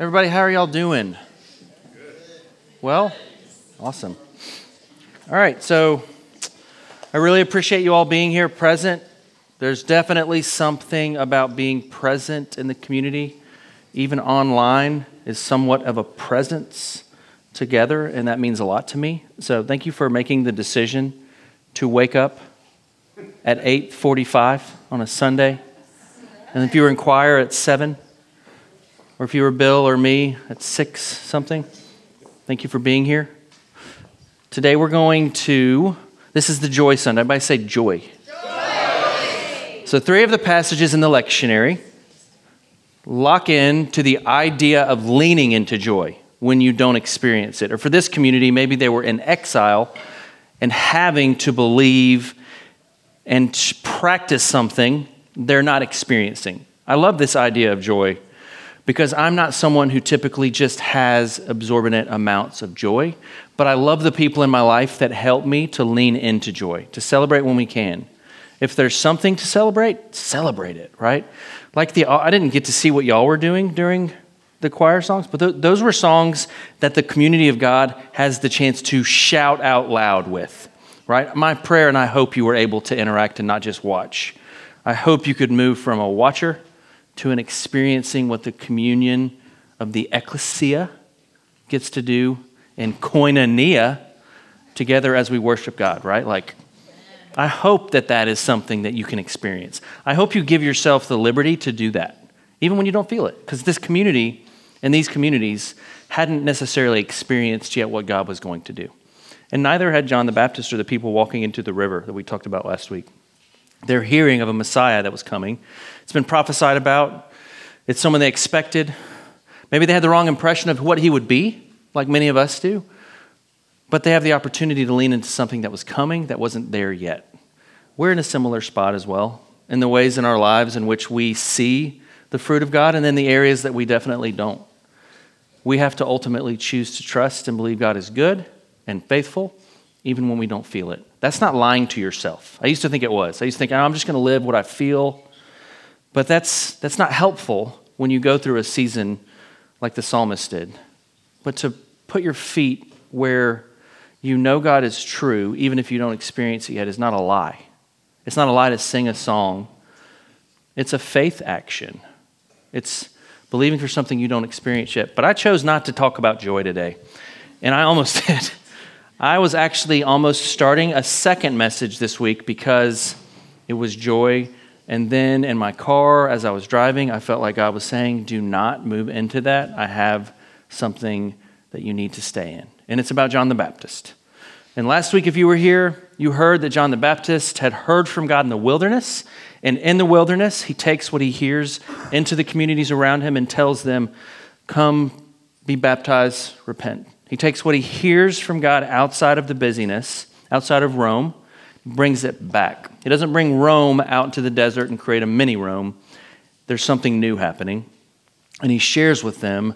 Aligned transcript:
Everybody, 0.00 0.26
how 0.26 0.40
are 0.40 0.50
y'all 0.50 0.66
doing? 0.66 1.16
Well, 2.82 3.14
awesome. 3.78 4.16
All 5.30 5.36
right, 5.36 5.62
so 5.62 6.02
I 7.12 7.18
really 7.18 7.40
appreciate 7.40 7.84
you 7.84 7.94
all 7.94 8.04
being 8.04 8.32
here 8.32 8.48
present. 8.48 9.04
There's 9.60 9.84
definitely 9.84 10.42
something 10.42 11.16
about 11.16 11.54
being 11.54 11.80
present 11.80 12.58
in 12.58 12.66
the 12.66 12.74
community, 12.74 13.40
even 13.92 14.18
online, 14.18 15.06
is 15.26 15.38
somewhat 15.38 15.84
of 15.84 15.96
a 15.96 16.02
presence 16.02 17.04
together, 17.52 18.04
and 18.04 18.26
that 18.26 18.40
means 18.40 18.58
a 18.58 18.64
lot 18.64 18.88
to 18.88 18.98
me. 18.98 19.24
So 19.38 19.62
thank 19.62 19.86
you 19.86 19.92
for 19.92 20.10
making 20.10 20.42
the 20.42 20.50
decision 20.50 21.12
to 21.74 21.86
wake 21.86 22.16
up 22.16 22.40
at 23.44 23.64
8:45 23.64 24.72
on 24.90 25.00
a 25.00 25.06
Sunday. 25.06 25.60
And 26.52 26.64
if 26.64 26.74
you 26.74 26.82
were 26.82 26.88
in 26.88 26.96
choir 26.96 27.38
at 27.38 27.52
7, 27.52 27.96
or 29.18 29.24
if 29.24 29.34
you 29.34 29.42
were 29.42 29.50
Bill 29.50 29.86
or 29.86 29.96
me 29.96 30.36
at 30.48 30.62
6 30.62 31.00
something, 31.00 31.64
thank 32.46 32.62
you 32.64 32.70
for 32.70 32.78
being 32.78 33.04
here. 33.04 33.28
Today 34.50 34.76
we're 34.76 34.88
going 34.88 35.32
to 35.32 35.96
this 36.32 36.50
is 36.50 36.58
the 36.58 36.68
joy 36.68 36.96
Sunday. 36.96 37.20
Everybody 37.20 37.40
say 37.40 37.58
joy. 37.58 38.02
joy. 38.26 39.82
So 39.84 40.00
three 40.00 40.24
of 40.24 40.30
the 40.30 40.38
passages 40.38 40.92
in 40.92 41.00
the 41.00 41.08
lectionary 41.08 41.80
lock 43.06 43.48
in 43.48 43.90
to 43.92 44.02
the 44.02 44.26
idea 44.26 44.82
of 44.82 45.08
leaning 45.08 45.52
into 45.52 45.78
joy 45.78 46.16
when 46.40 46.60
you 46.60 46.72
don't 46.72 46.96
experience 46.96 47.62
it. 47.62 47.70
Or 47.70 47.78
for 47.78 47.90
this 47.90 48.08
community, 48.08 48.50
maybe 48.50 48.76
they 48.76 48.88
were 48.88 49.02
in 49.02 49.20
exile 49.20 49.94
and 50.60 50.72
having 50.72 51.36
to 51.36 51.52
believe 51.52 52.34
and 53.26 53.52
practice 53.82 54.42
something 54.42 55.06
they're 55.36 55.62
not 55.62 55.82
experiencing. 55.82 56.66
I 56.86 56.96
love 56.96 57.18
this 57.18 57.36
idea 57.36 57.72
of 57.72 57.80
joy 57.80 58.18
because 58.86 59.14
I'm 59.14 59.34
not 59.34 59.54
someone 59.54 59.90
who 59.90 60.00
typically 60.00 60.50
just 60.50 60.80
has 60.80 61.38
absorbent 61.38 62.08
amounts 62.10 62.62
of 62.62 62.74
joy, 62.74 63.14
but 63.56 63.66
I 63.66 63.74
love 63.74 64.02
the 64.02 64.12
people 64.12 64.42
in 64.42 64.50
my 64.50 64.60
life 64.60 64.98
that 64.98 65.12
help 65.12 65.46
me 65.46 65.66
to 65.68 65.84
lean 65.84 66.16
into 66.16 66.52
joy, 66.52 66.86
to 66.92 67.00
celebrate 67.00 67.42
when 67.42 67.56
we 67.56 67.66
can. 67.66 68.06
If 68.60 68.76
there's 68.76 68.96
something 68.96 69.36
to 69.36 69.46
celebrate, 69.46 70.14
celebrate 70.14 70.76
it, 70.76 70.92
right? 70.98 71.26
Like 71.74 71.92
the 71.92 72.06
I 72.06 72.30
didn't 72.30 72.50
get 72.50 72.66
to 72.66 72.72
see 72.72 72.90
what 72.90 73.04
y'all 73.04 73.26
were 73.26 73.36
doing 73.36 73.74
during 73.74 74.12
the 74.60 74.70
choir 74.70 75.00
songs, 75.00 75.26
but 75.26 75.40
th- 75.40 75.56
those 75.58 75.82
were 75.82 75.92
songs 75.92 76.48
that 76.80 76.94
the 76.94 77.02
community 77.02 77.48
of 77.48 77.58
God 77.58 77.94
has 78.12 78.40
the 78.40 78.48
chance 78.48 78.80
to 78.82 79.02
shout 79.02 79.60
out 79.60 79.90
loud 79.90 80.28
with, 80.28 80.68
right? 81.06 81.34
My 81.34 81.54
prayer, 81.54 81.88
and 81.88 81.98
I 81.98 82.06
hope 82.06 82.36
you 82.36 82.44
were 82.44 82.54
able 82.54 82.80
to 82.82 82.96
interact 82.96 83.38
and 83.38 83.46
not 83.46 83.60
just 83.60 83.84
watch. 83.84 84.34
I 84.84 84.94
hope 84.94 85.26
you 85.26 85.34
could 85.34 85.50
move 85.50 85.78
from 85.78 85.98
a 85.98 86.08
watcher 86.08 86.60
to 87.16 87.30
an 87.30 87.38
experiencing 87.38 88.28
what 88.28 88.42
the 88.42 88.52
communion 88.52 89.36
of 89.78 89.92
the 89.92 90.08
ecclesia 90.12 90.90
gets 91.68 91.90
to 91.90 92.02
do 92.02 92.38
in 92.76 92.92
koinonia 92.94 94.00
together 94.74 95.14
as 95.14 95.30
we 95.30 95.38
worship 95.38 95.76
God, 95.76 96.04
right? 96.04 96.26
Like, 96.26 96.54
I 97.36 97.46
hope 97.46 97.90
that 97.92 98.08
that 98.08 98.28
is 98.28 98.38
something 98.38 98.82
that 98.82 98.94
you 98.94 99.04
can 99.04 99.18
experience. 99.18 99.80
I 100.06 100.14
hope 100.14 100.34
you 100.34 100.44
give 100.44 100.62
yourself 100.62 101.08
the 101.08 101.18
liberty 101.18 101.56
to 101.58 101.72
do 101.72 101.90
that, 101.92 102.26
even 102.60 102.76
when 102.76 102.86
you 102.86 102.92
don't 102.92 103.08
feel 103.08 103.26
it, 103.26 103.40
because 103.40 103.62
this 103.62 103.78
community 103.78 104.44
and 104.82 104.92
these 104.92 105.08
communities 105.08 105.74
hadn't 106.08 106.44
necessarily 106.44 107.00
experienced 107.00 107.74
yet 107.76 107.90
what 107.90 108.06
God 108.06 108.28
was 108.28 108.38
going 108.38 108.62
to 108.62 108.72
do. 108.72 108.90
And 109.50 109.62
neither 109.62 109.92
had 109.92 110.06
John 110.06 110.26
the 110.26 110.32
Baptist 110.32 110.72
or 110.72 110.76
the 110.76 110.84
people 110.84 111.12
walking 111.12 111.42
into 111.42 111.62
the 111.62 111.72
river 111.72 112.02
that 112.06 112.12
we 112.12 112.22
talked 112.22 112.46
about 112.46 112.66
last 112.66 112.90
week. 112.90 113.06
They're 113.86 114.02
hearing 114.02 114.40
of 114.40 114.48
a 114.48 114.52
Messiah 114.52 115.02
that 115.02 115.12
was 115.12 115.22
coming. 115.22 115.58
It's 116.02 116.12
been 116.12 116.24
prophesied 116.24 116.76
about, 116.76 117.32
it's 117.86 118.00
someone 118.00 118.20
they 118.20 118.28
expected. 118.28 118.94
Maybe 119.70 119.86
they 119.86 119.92
had 119.92 120.02
the 120.02 120.08
wrong 120.08 120.28
impression 120.28 120.70
of 120.70 120.80
what 120.80 120.98
he 120.98 121.10
would 121.10 121.28
be, 121.28 121.70
like 121.92 122.08
many 122.08 122.28
of 122.28 122.36
us 122.36 122.60
do. 122.60 122.84
But 123.90 124.02
they 124.02 124.12
have 124.12 124.22
the 124.22 124.32
opportunity 124.32 124.86
to 124.86 124.92
lean 124.92 125.12
into 125.12 125.28
something 125.28 125.62
that 125.62 125.70
was 125.70 125.84
coming 125.84 126.26
that 126.28 126.38
wasn't 126.38 126.72
there 126.72 126.92
yet. 126.92 127.34
We're 127.96 128.12
in 128.12 128.18
a 128.18 128.24
similar 128.24 128.60
spot 128.60 128.94
as 128.94 129.06
well 129.06 129.42
in 129.68 129.80
the 129.80 129.88
ways 129.88 130.18
in 130.18 130.24
our 130.24 130.38
lives 130.38 130.76
in 130.76 130.86
which 130.86 131.10
we 131.10 131.34
see 131.34 132.02
the 132.30 132.38
fruit 132.38 132.62
of 132.62 132.70
God 132.70 132.94
and 132.94 133.04
then 133.04 133.14
the 133.14 133.28
areas 133.28 133.62
that 133.62 133.74
we 133.74 133.84
definitely 133.84 134.32
don't 134.32 134.60
we 135.64 135.78
have 135.78 135.96
to 135.96 136.06
ultimately 136.06 136.56
choose 136.56 136.98
to 136.98 137.02
trust 137.02 137.48
and 137.48 137.56
believe 137.56 137.78
God 137.78 137.96
is 137.96 138.10
good 138.10 138.44
and 138.86 139.02
faithful, 139.04 139.56
even 140.04 140.28
when 140.28 140.38
we 140.38 140.46
don't 140.46 140.66
feel 140.66 140.90
it. 140.90 141.04
That's 141.24 141.40
not 141.40 141.54
lying 141.54 141.86
to 141.86 142.02
yourself. 142.02 142.58
I 142.62 142.66
used 142.66 142.82
to 142.82 142.90
think 142.90 143.02
it 143.02 143.10
was. 143.10 143.40
I 143.40 143.46
used 143.46 143.54
to 143.54 143.58
think, 143.58 143.72
oh, 143.72 143.76
I'm 143.76 143.94
just 143.94 144.06
going 144.06 144.12
to 144.12 144.20
live 144.20 144.44
what 144.44 144.54
I 144.54 144.62
feel. 144.62 145.26
But 146.12 146.26
that's, 146.26 146.74
that's 146.74 146.98
not 146.98 147.12
helpful 147.12 147.82
when 147.96 148.10
you 148.10 148.20
go 148.20 148.36
through 148.36 148.58
a 148.58 148.62
season 148.62 149.18
like 149.80 149.94
the 149.94 150.02
psalmist 150.02 150.50
did. 150.50 150.78
But 151.42 151.56
to 151.56 151.70
put 152.08 152.22
your 152.22 152.34
feet 152.34 152.92
where 153.10 153.64
you 154.20 154.36
know 154.36 154.60
God 154.60 154.84
is 154.84 155.02
true, 155.02 155.54
even 155.54 155.78
if 155.78 155.90
you 155.90 155.96
don't 155.96 156.12
experience 156.12 156.68
it 156.68 156.74
yet, 156.74 156.88
is 156.88 156.98
not 156.98 157.14
a 157.14 157.20
lie. 157.20 157.58
It's 158.26 158.36
not 158.36 158.48
a 158.48 158.52
lie 158.52 158.68
to 158.68 158.76
sing 158.76 159.08
a 159.08 159.14
song, 159.14 159.68
it's 160.76 160.92
a 160.92 160.98
faith 160.98 161.40
action. 161.42 162.02
It's 162.70 163.08
believing 163.48 163.78
for 163.78 163.88
something 163.88 164.18
you 164.18 164.28
don't 164.28 164.44
experience 164.44 164.94
yet. 164.94 165.16
But 165.16 165.24
I 165.24 165.32
chose 165.32 165.64
not 165.64 165.86
to 165.86 165.92
talk 165.92 166.18
about 166.18 166.38
joy 166.38 166.64
today. 166.64 166.98
And 167.62 167.74
I 167.74 167.84
almost 167.84 168.26
did. 168.26 168.50
I 169.18 169.38
was 169.38 169.54
actually 169.54 170.02
almost 170.02 170.46
starting 170.46 170.92
a 170.92 171.02
second 171.02 171.56
message 171.56 171.98
this 171.98 172.18
week 172.18 172.46
because 172.46 173.14
it 173.68 173.74
was 173.74 173.94
joy. 173.94 174.48
And 174.88 175.08
then 175.08 175.44
in 175.44 175.56
my 175.56 175.72
car, 175.72 176.28
as 176.28 176.44
I 176.44 176.50
was 176.50 176.66
driving, 176.66 177.10
I 177.10 177.20
felt 177.20 177.40
like 177.40 177.54
God 177.54 177.74
was 177.74 177.84
saying, 177.84 178.24
Do 178.24 178.40
not 178.40 178.84
move 178.84 179.08
into 179.08 179.40
that. 179.42 179.70
I 179.78 179.86
have 179.86 180.34
something 180.68 181.34
that 181.70 181.82
you 181.82 181.94
need 181.94 182.12
to 182.14 182.22
stay 182.22 182.54
in. 182.54 182.66
And 182.88 182.98
it's 182.98 183.10
about 183.10 183.30
John 183.30 183.48
the 183.48 183.54
Baptist. 183.54 184.14
And 184.76 184.88
last 184.88 185.12
week, 185.12 185.26
if 185.28 185.36
you 185.36 185.46
were 185.46 185.56
here, 185.56 186.10
you 186.18 186.32
heard 186.32 186.60
that 186.62 186.70
John 186.70 186.90
the 186.90 186.96
Baptist 186.96 187.58
had 187.58 187.72
heard 187.72 188.08
from 188.08 188.26
God 188.26 188.44
in 188.44 188.50
the 188.50 188.56
wilderness 188.56 189.24
and 189.64 189.78
in 189.78 189.96
the 189.96 190.04
wilderness, 190.04 190.62
he 190.62 190.74
takes 190.74 191.10
what 191.10 191.22
he 191.22 191.30
hears 191.30 191.80
into 192.12 192.36
the 192.36 192.44
communities 192.44 192.90
around 192.90 193.22
him 193.22 193.34
and 193.34 193.48
tells 193.48 193.82
them, 193.82 194.10
Come, 194.66 195.32
be 195.64 195.74
baptized, 195.74 196.52
repent. 196.66 197.08
He 197.34 197.36
takes 197.36 197.64
what 197.64 197.74
he 197.74 197.80
hears 197.80 198.38
from 198.38 198.60
God 198.60 198.84
outside 198.84 199.38
of 199.38 199.48
the 199.48 199.56
busyness, 199.56 200.28
outside 200.52 200.84
of 200.84 200.94
Rome, 200.94 201.34
brings 201.84 202.22
it 202.22 202.52
back. 202.52 202.88
He 203.02 203.10
doesn't 203.10 203.32
bring 203.32 203.58
Rome 203.58 204.00
out 204.00 204.26
into 204.26 204.40
the 204.40 204.50
desert 204.50 204.88
and 204.88 204.96
create 204.96 205.24
a 205.24 205.26
mini 205.26 205.56
Rome. 205.56 205.98
There's 206.68 206.84
something 206.84 207.18
new 207.18 207.34
happening. 207.34 207.90
And 208.62 208.70
he 208.70 208.78
shares 208.78 209.24
with 209.24 209.40
them, 209.40 209.74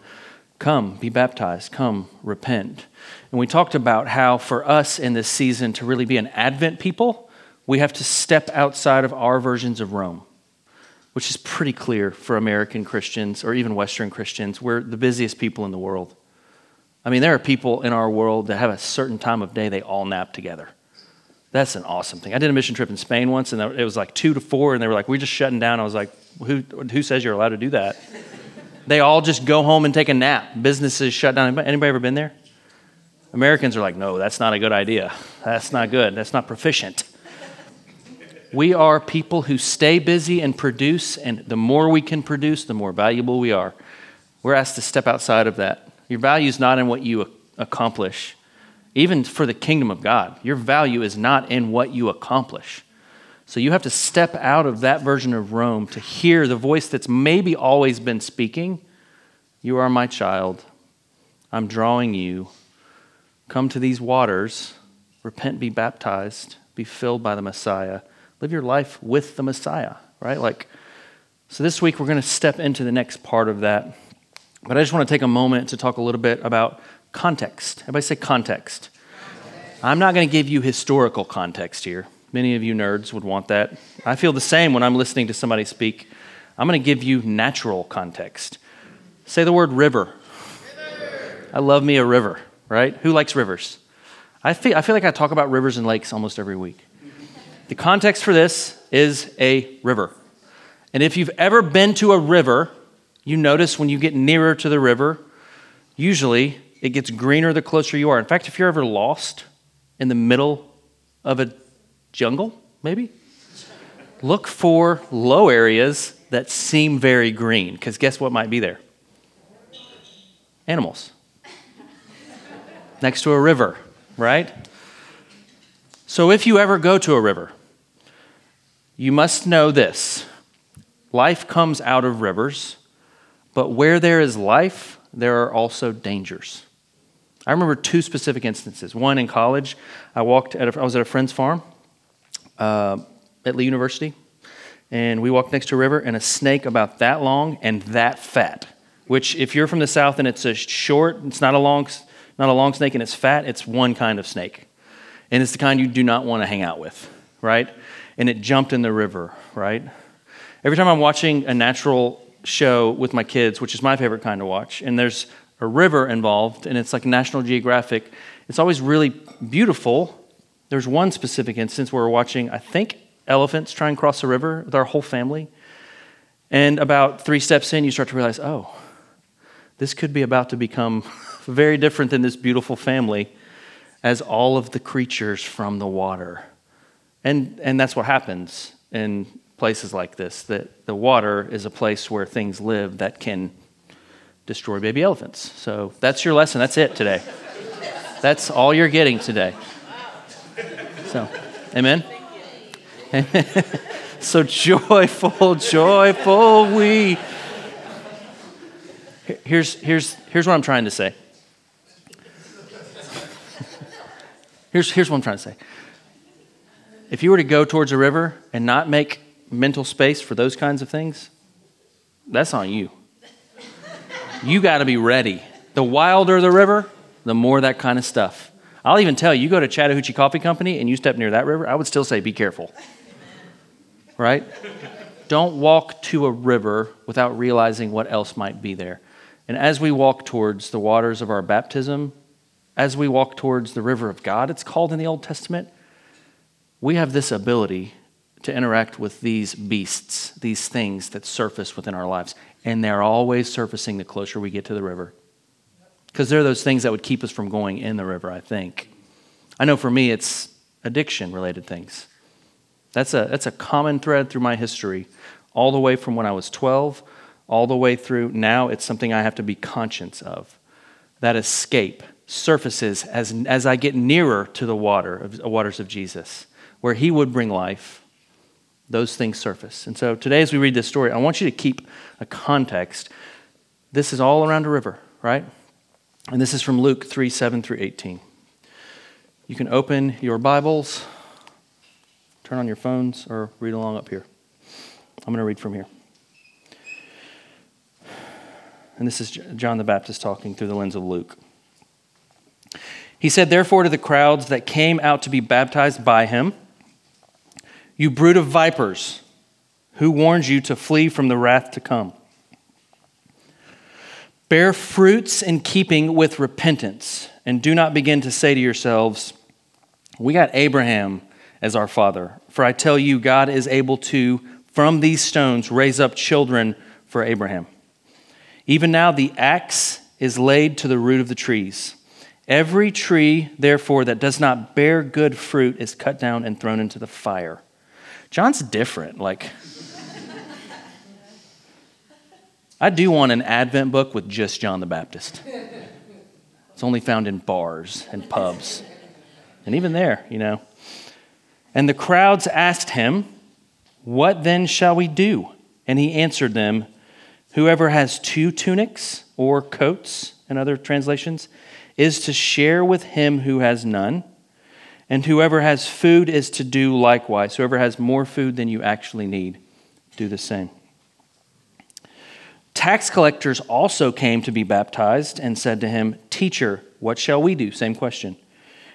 Come, 0.60 0.98
be 0.98 1.08
baptized, 1.08 1.72
come, 1.72 2.08
repent. 2.22 2.86
And 3.32 3.40
we 3.40 3.48
talked 3.48 3.74
about 3.74 4.06
how 4.06 4.38
for 4.38 4.64
us 4.64 5.00
in 5.00 5.14
this 5.14 5.26
season 5.26 5.72
to 5.72 5.84
really 5.84 6.04
be 6.04 6.16
an 6.16 6.28
Advent 6.28 6.78
people, 6.78 7.28
we 7.66 7.80
have 7.80 7.92
to 7.94 8.04
step 8.04 8.48
outside 8.50 9.04
of 9.04 9.12
our 9.12 9.40
versions 9.40 9.80
of 9.80 9.94
Rome, 9.94 10.22
which 11.12 11.28
is 11.28 11.36
pretty 11.36 11.72
clear 11.72 12.12
for 12.12 12.36
American 12.36 12.84
Christians 12.84 13.42
or 13.42 13.52
even 13.52 13.74
Western 13.74 14.10
Christians. 14.10 14.62
We're 14.62 14.80
the 14.80 14.96
busiest 14.96 15.38
people 15.38 15.64
in 15.64 15.72
the 15.72 15.78
world. 15.78 16.14
I 17.08 17.10
mean, 17.10 17.22
there 17.22 17.32
are 17.32 17.38
people 17.38 17.80
in 17.80 17.94
our 17.94 18.10
world 18.10 18.48
that 18.48 18.58
have 18.58 18.68
a 18.68 18.76
certain 18.76 19.18
time 19.18 19.40
of 19.40 19.54
day 19.54 19.70
they 19.70 19.80
all 19.80 20.04
nap 20.04 20.34
together. 20.34 20.68
That's 21.52 21.74
an 21.74 21.84
awesome 21.84 22.18
thing. 22.18 22.34
I 22.34 22.38
did 22.38 22.50
a 22.50 22.52
mission 22.52 22.74
trip 22.74 22.90
in 22.90 22.98
Spain 22.98 23.30
once, 23.30 23.54
and 23.54 23.62
it 23.62 23.82
was 23.82 23.96
like 23.96 24.12
two 24.12 24.34
to 24.34 24.40
four, 24.40 24.74
and 24.74 24.82
they 24.82 24.86
were 24.86 24.92
like, 24.92 25.08
"We're 25.08 25.16
just 25.16 25.32
shutting 25.32 25.58
down." 25.58 25.80
I 25.80 25.84
was 25.84 25.94
like, 25.94 26.10
"Who, 26.44 26.56
who 26.58 27.02
says 27.02 27.24
you're 27.24 27.32
allowed 27.32 27.48
to 27.48 27.56
do 27.56 27.70
that?" 27.70 27.96
they 28.86 29.00
all 29.00 29.22
just 29.22 29.46
go 29.46 29.62
home 29.62 29.86
and 29.86 29.94
take 29.94 30.10
a 30.10 30.14
nap. 30.14 30.50
Businesses 30.60 31.14
shut 31.14 31.34
down. 31.34 31.58
Anybody 31.58 31.88
ever 31.88 31.98
been 31.98 32.12
there? 32.12 32.34
Americans 33.32 33.74
are 33.74 33.80
like, 33.80 33.96
"No, 33.96 34.18
that's 34.18 34.38
not 34.38 34.52
a 34.52 34.58
good 34.58 34.72
idea. 34.72 35.10
That's 35.42 35.72
not 35.72 35.90
good. 35.90 36.14
That's 36.14 36.34
not 36.34 36.46
proficient." 36.46 37.04
We 38.52 38.74
are 38.74 39.00
people 39.00 39.40
who 39.40 39.56
stay 39.56 39.98
busy 39.98 40.42
and 40.42 40.54
produce, 40.54 41.16
and 41.16 41.38
the 41.38 41.56
more 41.56 41.88
we 41.88 42.02
can 42.02 42.22
produce, 42.22 42.66
the 42.66 42.74
more 42.74 42.92
valuable 42.92 43.40
we 43.40 43.50
are. 43.50 43.72
We're 44.42 44.52
asked 44.52 44.74
to 44.74 44.82
step 44.82 45.06
outside 45.06 45.46
of 45.46 45.56
that. 45.56 45.87
Your 46.08 46.18
value 46.18 46.48
is 46.48 46.58
not 46.58 46.78
in 46.78 46.86
what 46.86 47.02
you 47.02 47.30
accomplish, 47.56 48.36
even 48.94 49.24
for 49.24 49.46
the 49.46 49.54
kingdom 49.54 49.90
of 49.90 50.00
God. 50.00 50.38
Your 50.42 50.56
value 50.56 51.02
is 51.02 51.16
not 51.16 51.50
in 51.50 51.70
what 51.70 51.90
you 51.90 52.08
accomplish. 52.08 52.84
So 53.46 53.60
you 53.60 53.72
have 53.72 53.82
to 53.82 53.90
step 53.90 54.34
out 54.34 54.66
of 54.66 54.80
that 54.80 55.02
version 55.02 55.32
of 55.32 55.52
Rome 55.52 55.86
to 55.88 56.00
hear 56.00 56.46
the 56.46 56.56
voice 56.56 56.88
that's 56.88 57.08
maybe 57.08 57.56
always 57.56 58.00
been 58.00 58.20
speaking 58.20 58.80
You 59.60 59.78
are 59.78 59.90
my 59.90 60.06
child. 60.06 60.64
I'm 61.50 61.66
drawing 61.66 62.14
you. 62.14 62.48
Come 63.48 63.68
to 63.70 63.80
these 63.80 64.00
waters. 64.00 64.74
Repent, 65.22 65.58
be 65.58 65.68
baptized, 65.68 66.56
be 66.74 66.84
filled 66.84 67.22
by 67.22 67.34
the 67.34 67.42
Messiah 67.42 68.02
live 68.40 68.52
your 68.52 68.62
life 68.62 69.02
with 69.02 69.36
the 69.36 69.42
Messiah, 69.42 69.96
right? 70.20 70.40
Like, 70.40 70.68
so 71.48 71.62
this 71.62 71.82
week 71.82 71.98
we're 71.98 72.06
going 72.06 72.20
to 72.20 72.26
step 72.26 72.60
into 72.60 72.84
the 72.84 72.92
next 72.92 73.22
part 73.22 73.48
of 73.48 73.60
that. 73.60 73.96
But 74.62 74.76
I 74.76 74.82
just 74.82 74.92
want 74.92 75.08
to 75.08 75.14
take 75.14 75.22
a 75.22 75.28
moment 75.28 75.68
to 75.70 75.76
talk 75.76 75.96
a 75.96 76.02
little 76.02 76.20
bit 76.20 76.40
about 76.42 76.80
context. 77.12 77.82
Everybody 77.82 78.02
say 78.02 78.16
context. 78.16 78.90
I'm 79.82 79.98
not 79.98 80.14
going 80.14 80.28
to 80.28 80.32
give 80.32 80.48
you 80.48 80.60
historical 80.60 81.24
context 81.24 81.84
here. 81.84 82.06
Many 82.32 82.56
of 82.56 82.62
you 82.62 82.74
nerds 82.74 83.12
would 83.12 83.24
want 83.24 83.48
that. 83.48 83.78
I 84.04 84.16
feel 84.16 84.32
the 84.32 84.40
same 84.40 84.74
when 84.74 84.82
I'm 84.82 84.96
listening 84.96 85.28
to 85.28 85.34
somebody 85.34 85.64
speak. 85.64 86.08
I'm 86.58 86.66
going 86.66 86.80
to 86.80 86.84
give 86.84 87.02
you 87.02 87.22
natural 87.22 87.84
context. 87.84 88.58
Say 89.24 89.44
the 89.44 89.52
word 89.52 89.72
river. 89.72 90.12
I 91.52 91.60
love 91.60 91.82
me 91.82 91.96
a 91.96 92.04
river, 92.04 92.40
right? 92.68 92.96
Who 92.98 93.12
likes 93.12 93.34
rivers? 93.34 93.78
I 94.42 94.52
feel, 94.54 94.76
I 94.76 94.82
feel 94.82 94.94
like 94.94 95.04
I 95.04 95.10
talk 95.10 95.30
about 95.30 95.50
rivers 95.50 95.76
and 95.78 95.86
lakes 95.86 96.12
almost 96.12 96.38
every 96.38 96.56
week. 96.56 96.78
The 97.68 97.74
context 97.74 98.24
for 98.24 98.32
this 98.32 98.76
is 98.90 99.34
a 99.38 99.78
river. 99.82 100.14
And 100.92 101.02
if 101.02 101.16
you've 101.16 101.30
ever 101.38 101.62
been 101.62 101.94
to 101.94 102.12
a 102.12 102.18
river, 102.18 102.70
you 103.28 103.36
notice 103.36 103.78
when 103.78 103.88
you 103.88 103.98
get 103.98 104.14
nearer 104.14 104.54
to 104.54 104.68
the 104.68 104.80
river, 104.80 105.18
usually 105.96 106.58
it 106.80 106.90
gets 106.90 107.10
greener 107.10 107.52
the 107.52 107.62
closer 107.62 107.96
you 107.96 108.08
are. 108.10 108.18
In 108.18 108.24
fact, 108.24 108.48
if 108.48 108.58
you're 108.58 108.68
ever 108.68 108.84
lost 108.84 109.44
in 109.98 110.08
the 110.08 110.14
middle 110.14 110.72
of 111.24 111.40
a 111.40 111.52
jungle, 112.12 112.58
maybe, 112.82 113.10
look 114.22 114.46
for 114.46 115.02
low 115.10 115.48
areas 115.48 116.14
that 116.30 116.50
seem 116.50 116.98
very 116.98 117.30
green, 117.30 117.74
because 117.74 117.98
guess 117.98 118.18
what 118.18 118.32
might 118.32 118.50
be 118.50 118.60
there? 118.60 118.80
Animals. 120.66 121.12
Next 123.02 123.22
to 123.22 123.32
a 123.32 123.40
river, 123.40 123.76
right? 124.16 124.52
So 126.06 126.30
if 126.30 126.46
you 126.46 126.58
ever 126.58 126.78
go 126.78 126.98
to 126.98 127.14
a 127.14 127.20
river, 127.20 127.52
you 128.96 129.12
must 129.12 129.46
know 129.46 129.70
this 129.70 130.24
life 131.12 131.46
comes 131.46 131.80
out 131.80 132.04
of 132.04 132.20
rivers, 132.20 132.77
but 133.58 133.70
where 133.70 133.98
there 133.98 134.20
is 134.20 134.36
life, 134.36 135.00
there 135.12 135.42
are 135.42 135.52
also 135.52 135.90
dangers. 135.90 136.64
I 137.44 137.50
remember 137.50 137.74
two 137.74 138.02
specific 138.02 138.44
instances. 138.44 138.94
One 138.94 139.18
in 139.18 139.26
college, 139.26 139.76
I 140.14 140.22
walked 140.22 140.54
at 140.54 140.76
a, 140.76 140.80
I 140.80 140.84
was 140.84 140.94
at 140.94 141.02
a 141.02 141.04
friend's 141.04 141.32
farm 141.32 141.64
uh, 142.56 142.98
at 143.44 143.56
Lee 143.56 143.64
University, 143.64 144.14
and 144.92 145.20
we 145.20 145.32
walked 145.32 145.52
next 145.52 145.66
to 145.70 145.74
a 145.74 145.78
river, 145.78 145.98
and 145.98 146.14
a 146.14 146.20
snake 146.20 146.66
about 146.66 147.00
that 147.00 147.20
long 147.20 147.58
and 147.60 147.82
that 147.82 148.20
fat. 148.20 148.68
Which, 149.08 149.34
if 149.34 149.56
you're 149.56 149.66
from 149.66 149.80
the 149.80 149.88
south 149.88 150.20
and 150.20 150.28
it's 150.28 150.44
a 150.44 150.54
short, 150.54 151.18
it's 151.24 151.40
not 151.40 151.54
a 151.54 151.58
long, 151.58 151.88
not 152.38 152.48
a 152.48 152.52
long 152.52 152.74
snake, 152.74 152.94
and 152.94 153.02
it's 153.02 153.16
fat, 153.16 153.44
it's 153.44 153.66
one 153.66 153.96
kind 153.96 154.20
of 154.20 154.26
snake, 154.28 154.68
and 155.32 155.42
it's 155.42 155.50
the 155.50 155.58
kind 155.58 155.80
you 155.80 155.88
do 155.88 156.04
not 156.04 156.24
want 156.24 156.44
to 156.44 156.46
hang 156.46 156.62
out 156.62 156.78
with, 156.78 157.10
right? 157.42 157.68
And 158.18 158.28
it 158.28 158.40
jumped 158.40 158.72
in 158.72 158.82
the 158.82 158.92
river, 158.92 159.34
right? 159.52 159.82
Every 160.62 160.76
time 160.76 160.86
I'm 160.86 161.00
watching 161.00 161.44
a 161.46 161.54
natural 161.54 162.24
show 162.44 162.90
with 162.90 163.12
my 163.12 163.24
kids, 163.24 163.60
which 163.60 163.74
is 163.74 163.82
my 163.82 163.96
favorite 163.96 164.22
kind 164.22 164.40
to 164.40 164.46
watch, 164.46 164.82
and 164.82 164.98
there's 164.98 165.26
a 165.60 165.66
river 165.66 166.06
involved, 166.06 166.66
and 166.66 166.78
it's 166.78 166.92
like 166.92 167.04
National 167.04 167.42
Geographic. 167.42 168.12
It's 168.48 168.58
always 168.58 168.80
really 168.80 169.10
beautiful. 169.50 170.26
There's 170.68 170.86
one 170.86 171.10
specific 171.10 171.56
instance 171.56 171.92
where 171.92 172.04
we're 172.04 172.10
watching, 172.10 172.50
I 172.50 172.58
think, 172.58 172.98
elephants 173.26 173.72
try 173.72 173.88
and 173.88 173.96
cross 173.96 174.22
a 174.22 174.26
river 174.26 174.62
with 174.64 174.74
our 174.74 174.84
whole 174.84 175.02
family. 175.02 175.48
And 176.50 176.78
about 176.78 177.20
three 177.22 177.40
steps 177.40 177.72
in, 177.72 177.84
you 177.84 177.90
start 177.90 178.08
to 178.08 178.16
realize, 178.16 178.38
oh, 178.38 178.74
this 179.78 179.94
could 179.94 180.12
be 180.12 180.22
about 180.22 180.50
to 180.50 180.56
become 180.56 181.02
very 181.42 181.76
different 181.76 182.10
than 182.10 182.22
this 182.22 182.36
beautiful 182.36 182.76
family 182.76 183.32
as 184.02 184.20
all 184.20 184.56
of 184.56 184.70
the 184.70 184.80
creatures 184.80 185.42
from 185.42 185.78
the 185.78 185.86
water. 185.86 186.44
And, 187.24 187.60
and 187.62 187.78
that's 187.78 187.96
what 187.96 188.06
happens 188.06 188.74
in 188.92 189.26
places 189.58 189.92
like 189.92 190.16
this, 190.16 190.44
that 190.44 190.86
the 190.86 190.94
water 190.94 191.46
is 191.50 191.66
a 191.66 191.70
place 191.70 192.10
where 192.10 192.24
things 192.24 192.60
live 192.60 192.98
that 192.98 193.20
can 193.20 193.50
destroy 194.46 194.80
baby 194.80 195.02
elephants. 195.02 195.52
So 195.52 195.92
that's 196.00 196.24
your 196.24 196.32
lesson. 196.32 196.60
That's 196.60 196.78
it 196.78 196.94
today. 196.94 197.20
That's 198.22 198.50
all 198.50 198.72
you're 198.72 198.88
getting 198.88 199.18
today. 199.18 199.54
So, 201.06 201.28
amen? 201.74 202.04
so 204.20 204.42
joyful, 204.42 205.54
joyful 205.56 206.74
we. 206.74 207.18
Here's, 209.44 209.74
here's, 209.74 210.14
here's 210.14 210.46
what 210.46 210.54
I'm 210.54 210.62
trying 210.62 210.84
to 210.84 210.90
say. 210.90 211.14
Here's, 214.70 214.90
here's 214.90 215.10
what 215.10 215.16
I'm 215.16 215.22
trying 215.22 215.36
to 215.36 215.42
say. 215.42 215.56
If 217.10 217.22
you 217.22 217.30
were 217.30 217.38
to 217.38 217.44
go 217.44 217.64
towards 217.64 217.90
a 217.92 217.96
river 217.96 218.34
and 218.52 218.66
not 218.66 218.86
make 218.88 219.27
mental 219.50 219.84
space 219.84 220.20
for 220.20 220.34
those 220.34 220.56
kinds 220.56 220.82
of 220.82 220.88
things, 220.88 221.30
that's 222.26 222.52
on 222.52 222.68
you 222.70 222.90
you 224.42 224.60
got 224.60 224.78
to 224.78 224.84
be 224.84 224.96
ready. 224.96 225.42
The 225.74 225.82
wilder 225.82 226.40
the 226.40 226.50
river, 226.50 226.88
the 227.24 227.34
more 227.34 227.60
that 227.60 227.78
kind 227.78 227.98
of 227.98 228.04
stuff. 228.04 228.50
I'll 228.84 229.00
even 229.00 229.16
tell 229.16 229.34
you, 229.34 229.42
you 229.42 229.48
go 229.48 229.60
to 229.60 229.68
Chattahoochee 229.68 230.12
Coffee 230.12 230.38
Company 230.38 230.78
and 230.78 230.88
you 230.88 230.96
step 230.96 231.16
near 231.16 231.30
that 231.32 231.46
river, 231.46 231.68
I 231.68 231.74
would 231.74 231.86
still 231.86 232.04
say 232.04 232.20
be 232.20 232.32
careful. 232.32 232.72
Right? 234.16 234.44
Don't 235.28 235.60
walk 235.60 236.00
to 236.02 236.26
a 236.26 236.30
river 236.30 236.90
without 237.06 237.38
realizing 237.38 237.92
what 237.92 238.10
else 238.10 238.36
might 238.36 238.62
be 238.62 238.74
there. 238.74 239.00
And 239.46 239.56
as 239.56 239.80
we 239.80 239.90
walk 239.90 240.24
towards 240.24 240.70
the 240.70 240.80
waters 240.80 241.22
of 241.22 241.30
our 241.30 241.42
baptism, 241.42 242.12
as 242.76 242.96
we 242.96 243.08
walk 243.08 243.36
towards 243.36 243.74
the 243.74 243.82
river 243.82 244.08
of 244.08 244.22
God, 244.22 244.50
it's 244.50 244.64
called 244.64 244.92
in 244.92 244.98
the 244.98 245.06
Old 245.06 245.22
Testament, 245.22 245.68
we 246.80 246.94
have 246.94 247.12
this 247.12 247.32
ability 247.32 247.94
to 248.42 248.54
interact 248.54 248.98
with 248.98 249.20
these 249.20 249.54
beasts, 249.54 250.30
these 250.32 250.68
things 250.68 251.10
that 251.10 251.24
surface 251.24 251.76
within 251.76 251.94
our 251.94 252.06
lives 252.06 252.34
and 252.64 252.82
they're 252.82 253.02
always 253.02 253.50
surfacing 253.50 253.98
the 253.98 254.04
closer 254.04 254.40
we 254.40 254.50
get 254.50 254.64
to 254.66 254.74
the 254.74 254.82
river. 254.82 255.14
Because 256.06 256.28
they're 256.28 256.42
those 256.42 256.62
things 256.62 256.82
that 256.82 256.92
would 256.92 257.02
keep 257.02 257.22
us 257.22 257.30
from 257.30 257.48
going 257.48 257.78
in 257.78 257.96
the 257.96 258.04
river, 258.04 258.30
I 258.30 258.40
think. 258.40 258.90
I 259.60 259.64
know 259.64 259.76
for 259.76 259.90
me, 259.90 260.10
it's 260.10 260.48
addiction 260.84 261.32
related 261.32 261.66
things. 261.66 262.06
That's 262.92 263.14
a, 263.14 263.26
that's 263.30 263.46
a 263.46 263.52
common 263.52 264.00
thread 264.00 264.30
through 264.30 264.40
my 264.40 264.56
history, 264.56 265.06
all 265.52 265.72
the 265.72 265.80
way 265.80 265.96
from 265.96 266.16
when 266.16 266.26
I 266.26 266.32
was 266.32 266.50
12, 266.50 267.02
all 267.46 267.66
the 267.66 267.76
way 267.76 267.96
through 267.96 268.30
now, 268.30 268.68
it's 268.68 268.84
something 268.84 269.12
I 269.12 269.22
have 269.22 269.34
to 269.36 269.42
be 269.42 269.54
conscious 269.54 270.22
of. 270.22 270.58
That 271.20 271.36
escape 271.36 272.02
surfaces 272.26 273.04
as, 273.04 273.32
as 273.46 273.66
I 273.66 273.76
get 273.76 273.94
nearer 273.94 274.46
to 274.54 274.66
the 274.66 274.76
water, 274.76 275.16
of, 275.16 275.38
waters 275.44 275.80
of 275.80 275.88
Jesus, 275.88 276.46
where 276.80 276.94
He 276.94 277.10
would 277.10 277.32
bring 277.32 277.48
life 277.48 278.04
those 278.90 279.16
things 279.16 279.38
surface. 279.38 279.86
And 279.86 279.96
so 279.96 280.14
today, 280.14 280.40
as 280.40 280.52
we 280.52 280.58
read 280.58 280.74
this 280.74 280.86
story, 280.86 281.12
I 281.12 281.18
want 281.18 281.40
you 281.40 281.50
to 281.50 281.56
keep 281.56 281.86
a 282.20 282.26
context. 282.26 283.10
This 283.92 284.12
is 284.12 284.20
all 284.20 284.48
around 284.48 284.66
a 284.66 284.70
river, 284.70 284.98
right? 285.22 285.44
And 286.30 286.40
this 286.40 286.54
is 286.54 286.62
from 286.62 286.80
Luke 286.80 287.06
3 287.06 287.28
7 287.30 287.62
through 287.62 287.78
18. 287.80 288.20
You 289.46 289.54
can 289.54 289.68
open 289.68 290.16
your 290.20 290.36
Bibles, 290.38 291.04
turn 292.44 292.58
on 292.58 292.66
your 292.66 292.76
phones, 292.76 293.26
or 293.28 293.50
read 293.60 293.72
along 293.72 293.96
up 293.96 294.08
here. 294.08 294.24
I'm 295.26 295.32
going 295.32 295.38
to 295.38 295.44
read 295.44 295.60
from 295.60 295.74
here. 295.74 295.86
And 298.98 299.06
this 299.06 299.20
is 299.20 299.30
John 299.30 299.78
the 299.78 299.84
Baptist 299.84 300.20
talking 300.20 300.54
through 300.54 300.66
the 300.66 300.74
lens 300.74 300.94
of 300.94 301.02
Luke. 301.02 301.38
He 303.18 303.28
said, 303.28 303.48
Therefore, 303.48 303.84
to 303.84 303.88
the 303.88 303.98
crowds 303.98 304.46
that 304.46 304.66
came 304.66 305.00
out 305.00 305.22
to 305.22 305.30
be 305.30 305.40
baptized 305.40 306.04
by 306.04 306.26
him, 306.26 306.52
you 307.98 308.10
brood 308.10 308.36
of 308.36 308.46
vipers, 308.46 309.20
who 309.94 310.10
warns 310.10 310.48
you 310.48 310.60
to 310.62 310.76
flee 310.76 311.08
from 311.08 311.26
the 311.26 311.36
wrath 311.36 311.72
to 311.72 311.80
come? 311.80 312.14
Bear 314.48 314.72
fruits 314.72 315.42
in 315.42 315.60
keeping 315.60 316.14
with 316.14 316.38
repentance, 316.38 317.28
and 317.44 317.60
do 317.60 317.74
not 317.74 317.92
begin 317.92 318.20
to 318.22 318.30
say 318.30 318.54
to 318.54 318.60
yourselves, 318.60 319.34
We 320.18 320.32
got 320.32 320.50
Abraham 320.54 321.20
as 321.60 321.74
our 321.74 321.88
father. 321.88 322.40
For 322.48 322.64
I 322.64 322.72
tell 322.72 322.98
you, 322.98 323.18
God 323.18 323.48
is 323.48 323.66
able 323.66 323.98
to, 323.98 324.40
from 324.72 325.00
these 325.00 325.20
stones, 325.20 325.70
raise 325.70 325.98
up 325.98 326.14
children 326.14 326.76
for 327.04 327.24
Abraham. 327.24 327.66
Even 328.66 328.92
now, 328.92 329.10
the 329.10 329.32
axe 329.36 330.00
is 330.20 330.38
laid 330.38 330.78
to 330.78 330.88
the 330.88 330.98
root 330.98 331.20
of 331.20 331.28
the 331.28 331.34
trees. 331.34 331.96
Every 332.46 332.92
tree, 332.92 333.50
therefore, 333.58 334.04
that 334.04 334.20
does 334.20 334.38
not 334.38 334.76
bear 334.76 335.02
good 335.02 335.36
fruit 335.36 335.76
is 335.80 335.94
cut 335.94 336.18
down 336.18 336.44
and 336.44 336.58
thrown 336.58 336.80
into 336.80 336.98
the 336.98 337.06
fire. 337.06 337.60
John's 338.30 338.60
different. 338.60 339.18
Like, 339.18 339.50
I 342.80 342.90
do 342.90 343.10
want 343.10 343.32
an 343.32 343.42
Advent 343.42 343.90
book 343.90 344.14
with 344.14 344.28
just 344.28 344.60
John 344.60 344.80
the 344.80 344.86
Baptist. 344.86 345.42
It's 345.46 346.84
only 346.84 347.00
found 347.00 347.26
in 347.26 347.38
bars 347.38 348.06
and 348.12 348.28
pubs. 348.28 348.82
And 349.66 349.74
even 349.74 349.92
there, 349.92 350.24
you 350.30 350.38
know. 350.38 350.60
And 351.74 351.88
the 351.88 351.94
crowds 351.94 352.46
asked 352.46 352.90
him, 352.90 353.24
What 354.04 354.44
then 354.44 354.66
shall 354.66 354.94
we 354.94 355.08
do? 355.08 355.50
And 355.86 355.98
he 355.98 356.12
answered 356.12 356.54
them, 356.54 356.86
Whoever 357.54 357.88
has 357.88 358.20
two 358.20 358.52
tunics 358.52 359.24
or 359.36 359.62
coats, 359.62 360.34
in 360.48 360.56
other 360.56 360.76
translations, 360.76 361.48
is 361.96 362.20
to 362.20 362.32
share 362.32 362.84
with 362.84 363.02
him 363.02 363.40
who 363.40 363.58
has 363.58 363.84
none 363.84 364.22
and 365.10 365.24
whoever 365.24 365.60
has 365.60 365.86
food 365.86 366.28
is 366.28 366.50
to 366.50 366.64
do 366.64 366.98
likewise. 366.98 367.56
Whoever 367.56 367.78
has 367.78 367.98
more 367.98 368.24
food 368.24 368.56
than 368.56 368.68
you 368.68 368.82
actually 368.82 369.26
need, 369.26 369.58
do 370.16 370.28
the 370.28 370.38
same. 370.38 370.70
Tax 372.74 373.10
collectors 373.10 373.60
also 373.60 374.12
came 374.12 374.42
to 374.42 374.52
be 374.52 374.62
baptized 374.62 375.40
and 375.40 375.58
said 375.58 375.80
to 375.80 375.88
him, 375.88 376.16
Teacher, 376.30 376.84
what 377.00 377.18
shall 377.18 377.42
we 377.42 377.54
do? 377.54 377.72
Same 377.72 377.94
question. 377.94 378.36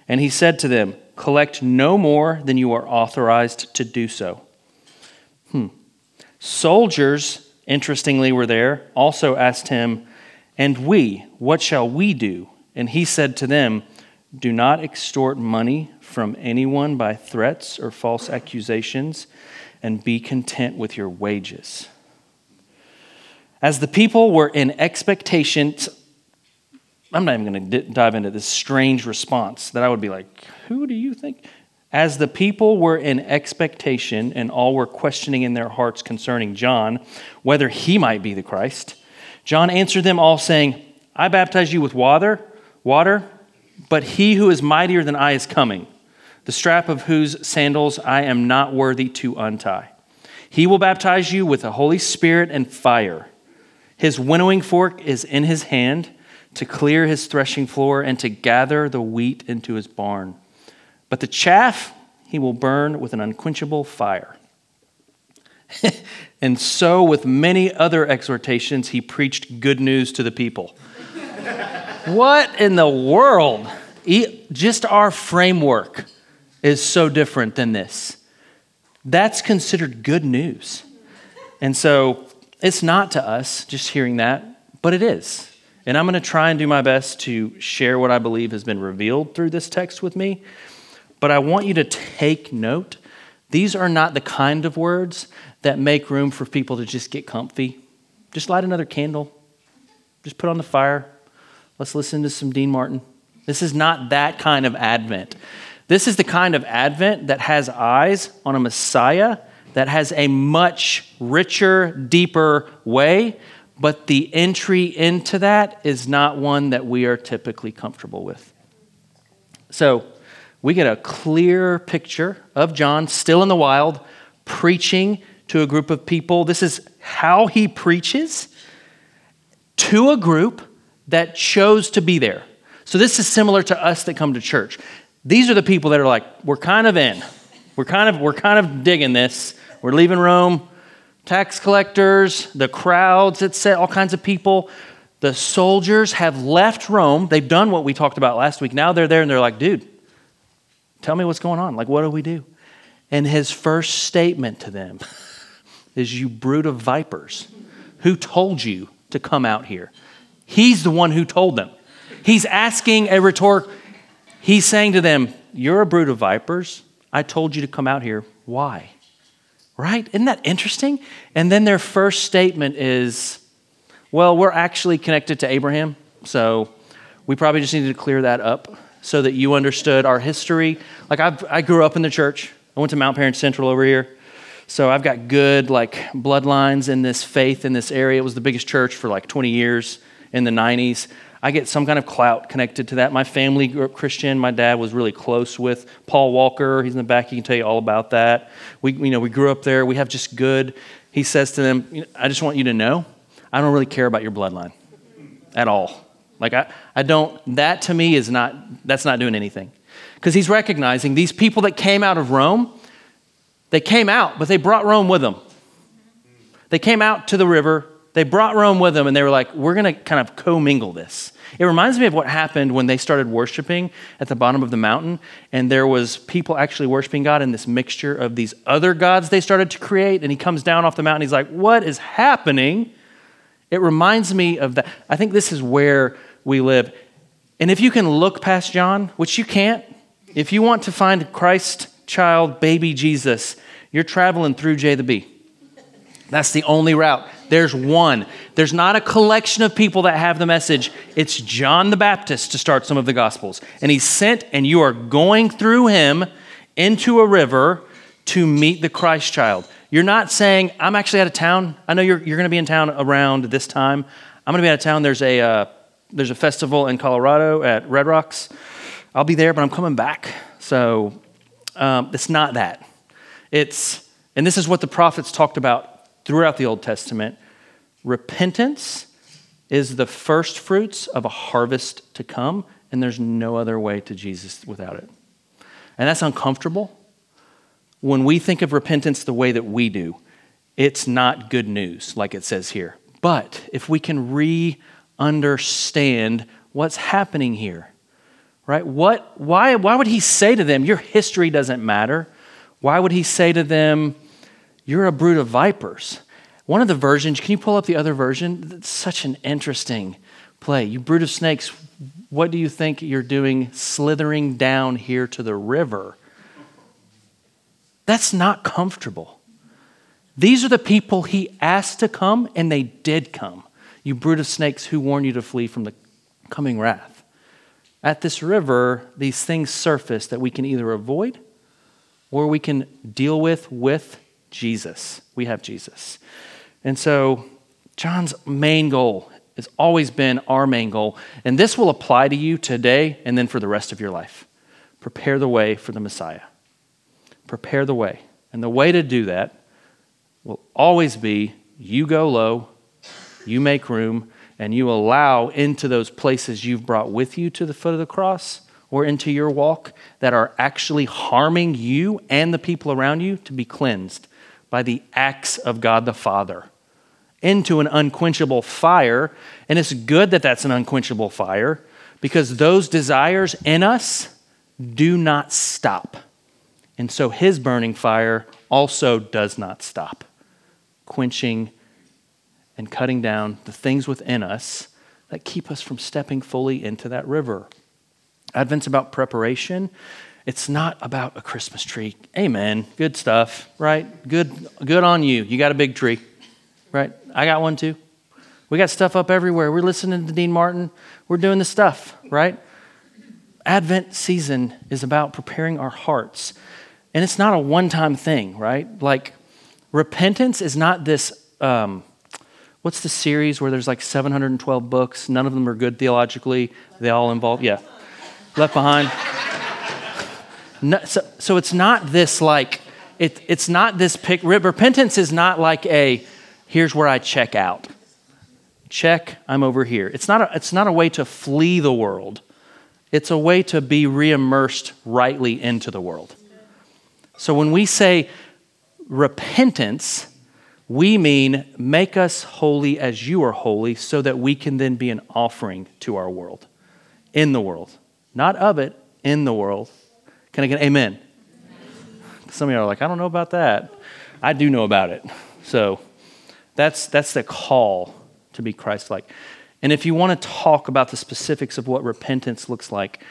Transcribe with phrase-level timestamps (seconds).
[0.08, 4.42] And he said to them, Collect no more than you are authorized to do so.
[5.52, 5.68] Hmm.
[6.40, 10.08] Soldiers, interestingly, were there, also asked him,
[10.58, 12.50] And we, what shall we do?
[12.76, 13.84] And he said to them,
[14.38, 19.28] Do not extort money from anyone by threats or false accusations,
[19.82, 21.90] and be content with your wages.
[23.62, 25.76] As the people were in expectation,
[27.12, 30.46] I'm not even going to dive into this strange response that I would be like,
[30.68, 31.46] Who do you think?
[31.92, 37.00] As the people were in expectation and all were questioning in their hearts concerning John
[37.44, 38.96] whether he might be the Christ,
[39.44, 40.84] John answered them all, saying,
[41.16, 42.44] I baptize you with water,
[42.84, 43.24] water,
[43.90, 45.86] but he who is mightier than I is coming,
[46.46, 49.90] the strap of whose sandals I am not worthy to untie.
[50.50, 53.28] He will baptize you with the Holy Spirit and fire.
[53.98, 56.10] His winnowing fork is in his hand
[56.56, 60.36] to clear his threshing floor and to gather the wheat into his barn.
[61.10, 61.94] But the chaff
[62.26, 64.36] he will burn with an unquenchable fire.
[66.42, 70.76] and so, with many other exhortations, he preached good news to the people.
[72.06, 73.68] what in the world?
[74.52, 76.06] Just our framework
[76.64, 78.18] is so different than this.
[79.06, 80.84] That's considered good news.
[81.62, 82.28] And so,
[82.64, 85.52] it's not to us just hearing that, but it is.
[85.86, 88.64] And I'm going to try and do my best to share what I believe has
[88.64, 90.42] been revealed through this text with me.
[91.20, 92.96] But I want you to take note.
[93.50, 95.28] These are not the kind of words
[95.62, 97.80] that make room for people to just get comfy.
[98.32, 99.32] Just light another candle,
[100.24, 101.06] just put on the fire.
[101.78, 103.02] Let's listen to some Dean Martin.
[103.46, 105.36] This is not that kind of Advent.
[105.88, 109.38] This is the kind of Advent that has eyes on a Messiah
[109.74, 113.40] that has a much richer, deeper way,
[113.80, 118.54] but the entry into that is not one that we are typically comfortable with.
[119.72, 120.06] So,
[120.62, 124.00] we get a clear picture of John still in the wild,
[124.46, 126.46] preaching to a group of people.
[126.46, 128.48] This is how he preaches
[129.76, 130.62] to a group
[131.10, 132.44] that chose to be there.
[132.86, 134.78] So, this is similar to us that come to church.
[135.26, 137.24] These are the people that are like, we're kind of in.
[137.76, 139.56] We're kind of, we're kind of digging this.
[139.82, 140.68] We're leaving Rome.
[141.26, 144.70] Tax collectors, the crowds, that it's all kinds of people.
[145.22, 147.28] The soldiers have left Rome.
[147.28, 148.74] They've done what we talked about last week.
[148.74, 149.88] Now they're there and they're like, dude,
[151.02, 151.78] tell me what's going on.
[151.78, 152.44] Like, what do we do?
[153.10, 155.00] And his first statement to them
[155.96, 157.48] is, You brood of vipers.
[158.00, 159.94] Who told you to come out here?
[160.46, 161.70] He's the one who told them.
[162.26, 163.66] He's asking a rhetoric.
[164.44, 166.84] He's saying to them, You're a brood of vipers.
[167.14, 168.26] I told you to come out here.
[168.46, 168.90] Why?
[169.78, 170.06] Right?
[170.10, 171.00] Isn't that interesting?
[171.34, 173.40] And then their first statement is,
[174.12, 175.96] Well, we're actually connected to Abraham.
[176.26, 176.74] So
[177.26, 180.78] we probably just needed to clear that up so that you understood our history.
[181.10, 182.52] Like I've, I grew up in the church.
[182.76, 184.10] I went to Mount Paran Central over here.
[184.68, 188.20] So I've got good like bloodlines in this faith in this area.
[188.20, 190.00] It was the biggest church for like 20 years
[190.34, 191.08] in the 90s.
[191.46, 193.12] I get some kind of clout connected to that.
[193.12, 194.40] My family grew up Christian.
[194.40, 196.82] My dad was really close with Paul Walker.
[196.82, 197.28] He's in the back.
[197.28, 198.50] He can tell you all about that.
[198.82, 199.86] We, you know, we grew up there.
[199.86, 200.74] We have just good.
[201.12, 203.06] He says to them, I just want you to know,
[203.52, 204.72] I don't really care about your bloodline
[205.54, 206.06] at all.
[206.40, 208.56] Like I, I don't, that to me is not,
[208.88, 209.70] that's not doing anything.
[210.16, 212.72] Because he's recognizing these people that came out of Rome,
[213.70, 215.36] they came out, but they brought Rome with them.
[216.70, 219.54] They came out to the river, they brought Rome with them, and they were like,
[219.56, 221.32] we're going to kind of commingle this.
[221.58, 224.78] It reminds me of what happened when they started worshiping at the bottom of the
[224.78, 225.20] mountain,
[225.52, 229.42] and there was people actually worshiping God in this mixture of these other gods they
[229.42, 230.22] started to create.
[230.24, 232.94] And he comes down off the mountain, he's like, What is happening?
[233.72, 234.88] It reminds me of that.
[235.10, 236.94] I think this is where we live.
[237.60, 239.84] And if you can look past John, which you can't,
[240.36, 243.56] if you want to find Christ child, baby Jesus,
[243.92, 245.33] you're traveling through J the B.
[246.34, 247.28] That's the only route.
[247.50, 248.26] There's one.
[248.56, 250.92] There's not a collection of people that have the message.
[251.16, 253.62] It's John the Baptist to start some of the Gospels.
[253.82, 256.26] And he's sent, and you are going through him
[256.76, 257.84] into a river
[258.26, 259.70] to meet the Christ child.
[259.92, 261.76] You're not saying, I'm actually out of town.
[261.88, 264.04] I know you're, you're going to be in town around this time.
[264.48, 265.04] I'm going to be out of town.
[265.04, 265.66] There's a, uh,
[266.12, 268.50] there's a festival in Colorado at Red Rocks.
[269.14, 270.34] I'll be there, but I'm coming back.
[270.58, 271.14] So
[271.76, 272.90] um, it's not that.
[273.52, 275.93] It's, and this is what the prophets talked about
[276.26, 277.38] throughout the Old Testament
[278.04, 279.08] repentance
[279.70, 284.14] is the first fruits of a harvest to come, and there's no other way to
[284.14, 285.10] Jesus without it.
[285.98, 287.00] And that's uncomfortable.
[288.02, 290.18] When we think of repentance the way that we do,
[290.76, 292.98] it's not good news, like it says here.
[293.22, 294.82] But if we can re
[295.20, 297.90] understand what's happening here.
[298.66, 298.86] Right?
[298.86, 302.28] What, why, why would he say to them, Your history doesn't matter?
[302.80, 304.16] Why would he say to them,
[304.86, 306.22] You're a brood of vipers?
[306.66, 308.72] One of the versions, can you pull up the other version?
[308.74, 310.16] It's such an interesting
[310.60, 310.86] play.
[310.86, 311.72] You brood of snakes,
[312.30, 316.18] what do you think you're doing slithering down here to the river?
[318.06, 319.40] That's not comfortable.
[320.38, 323.64] These are the people he asked to come, and they did come.
[324.04, 325.94] You brood of snakes who warn you to flee from the
[326.50, 327.24] coming wrath.
[328.02, 331.40] At this river, these things surface that we can either avoid
[332.32, 334.20] or we can deal with with
[334.54, 335.22] Jesus.
[335.36, 336.20] We have Jesus.
[336.84, 337.46] And so,
[337.98, 341.18] John's main goal has always been our main goal.
[341.44, 344.48] And this will apply to you today and then for the rest of your life.
[345.00, 346.42] Prepare the way for the Messiah.
[347.48, 348.22] Prepare the way.
[348.54, 349.66] And the way to do that
[350.44, 352.70] will always be you go low,
[353.46, 357.74] you make room, and you allow into those places you've brought with you to the
[357.74, 362.60] foot of the cross or into your walk that are actually harming you and the
[362.60, 364.28] people around you to be cleansed
[364.74, 366.66] by the acts of God the Father
[367.44, 369.32] into an unquenchable fire.
[369.70, 371.80] And it's good that that's an unquenchable fire
[372.22, 374.36] because those desires in us
[374.80, 376.18] do not stop.
[376.98, 380.24] And so his burning fire also does not stop,
[381.06, 381.70] quenching
[382.76, 384.88] and cutting down the things within us
[385.30, 387.68] that keep us from stepping fully into that river.
[388.56, 389.92] Advent's about preparation.
[390.46, 392.16] It's not about a Christmas tree.
[392.38, 392.86] Amen.
[392.98, 394.28] Good stuff, right?
[394.28, 395.44] Good good on you.
[395.44, 396.20] You got a big tree.
[396.92, 397.14] Right?
[397.34, 397.96] I got one too.
[398.70, 399.72] We got stuff up everywhere.
[399.72, 400.92] We're listening to Dean Martin.
[401.28, 402.60] We're doing the stuff, right?
[403.66, 406.54] Advent season is about preparing our hearts.
[407.14, 409.02] And it's not a one time thing, right?
[409.02, 409.34] Like,
[409.92, 411.32] repentance is not this
[411.62, 412.04] um,
[412.82, 415.30] what's the series where there's like 712 books?
[415.30, 416.72] None of them are good theologically.
[417.00, 417.80] They all involve, yeah.
[418.58, 419.10] Left Behind.
[420.84, 422.82] No, so, so it's not this like,
[423.18, 424.42] it, it's not this pick.
[424.44, 426.22] Repentance is not like a,
[426.68, 427.88] here's where I check out.
[428.90, 430.08] Check, I'm over here.
[430.08, 432.42] It's not a, it's not a way to flee the world,
[433.14, 436.36] it's a way to be reimmersed rightly into the world.
[437.38, 438.30] So when we say
[439.08, 440.28] repentance,
[440.90, 445.10] we mean, make us holy as you are holy, so that we can then be
[445.10, 446.68] an offering to our world,
[447.32, 447.92] in the world.
[448.36, 449.90] Not of it, in the world.
[450.54, 451.20] Can I get amen?
[452.50, 453.94] Some of you are like, I don't know about that.
[454.42, 455.26] I do know about it.
[455.64, 456.00] So
[456.76, 458.14] that's, that's the call
[458.54, 459.30] to be Christ like.
[459.82, 463.22] And if you want to talk about the specifics of what repentance looks like,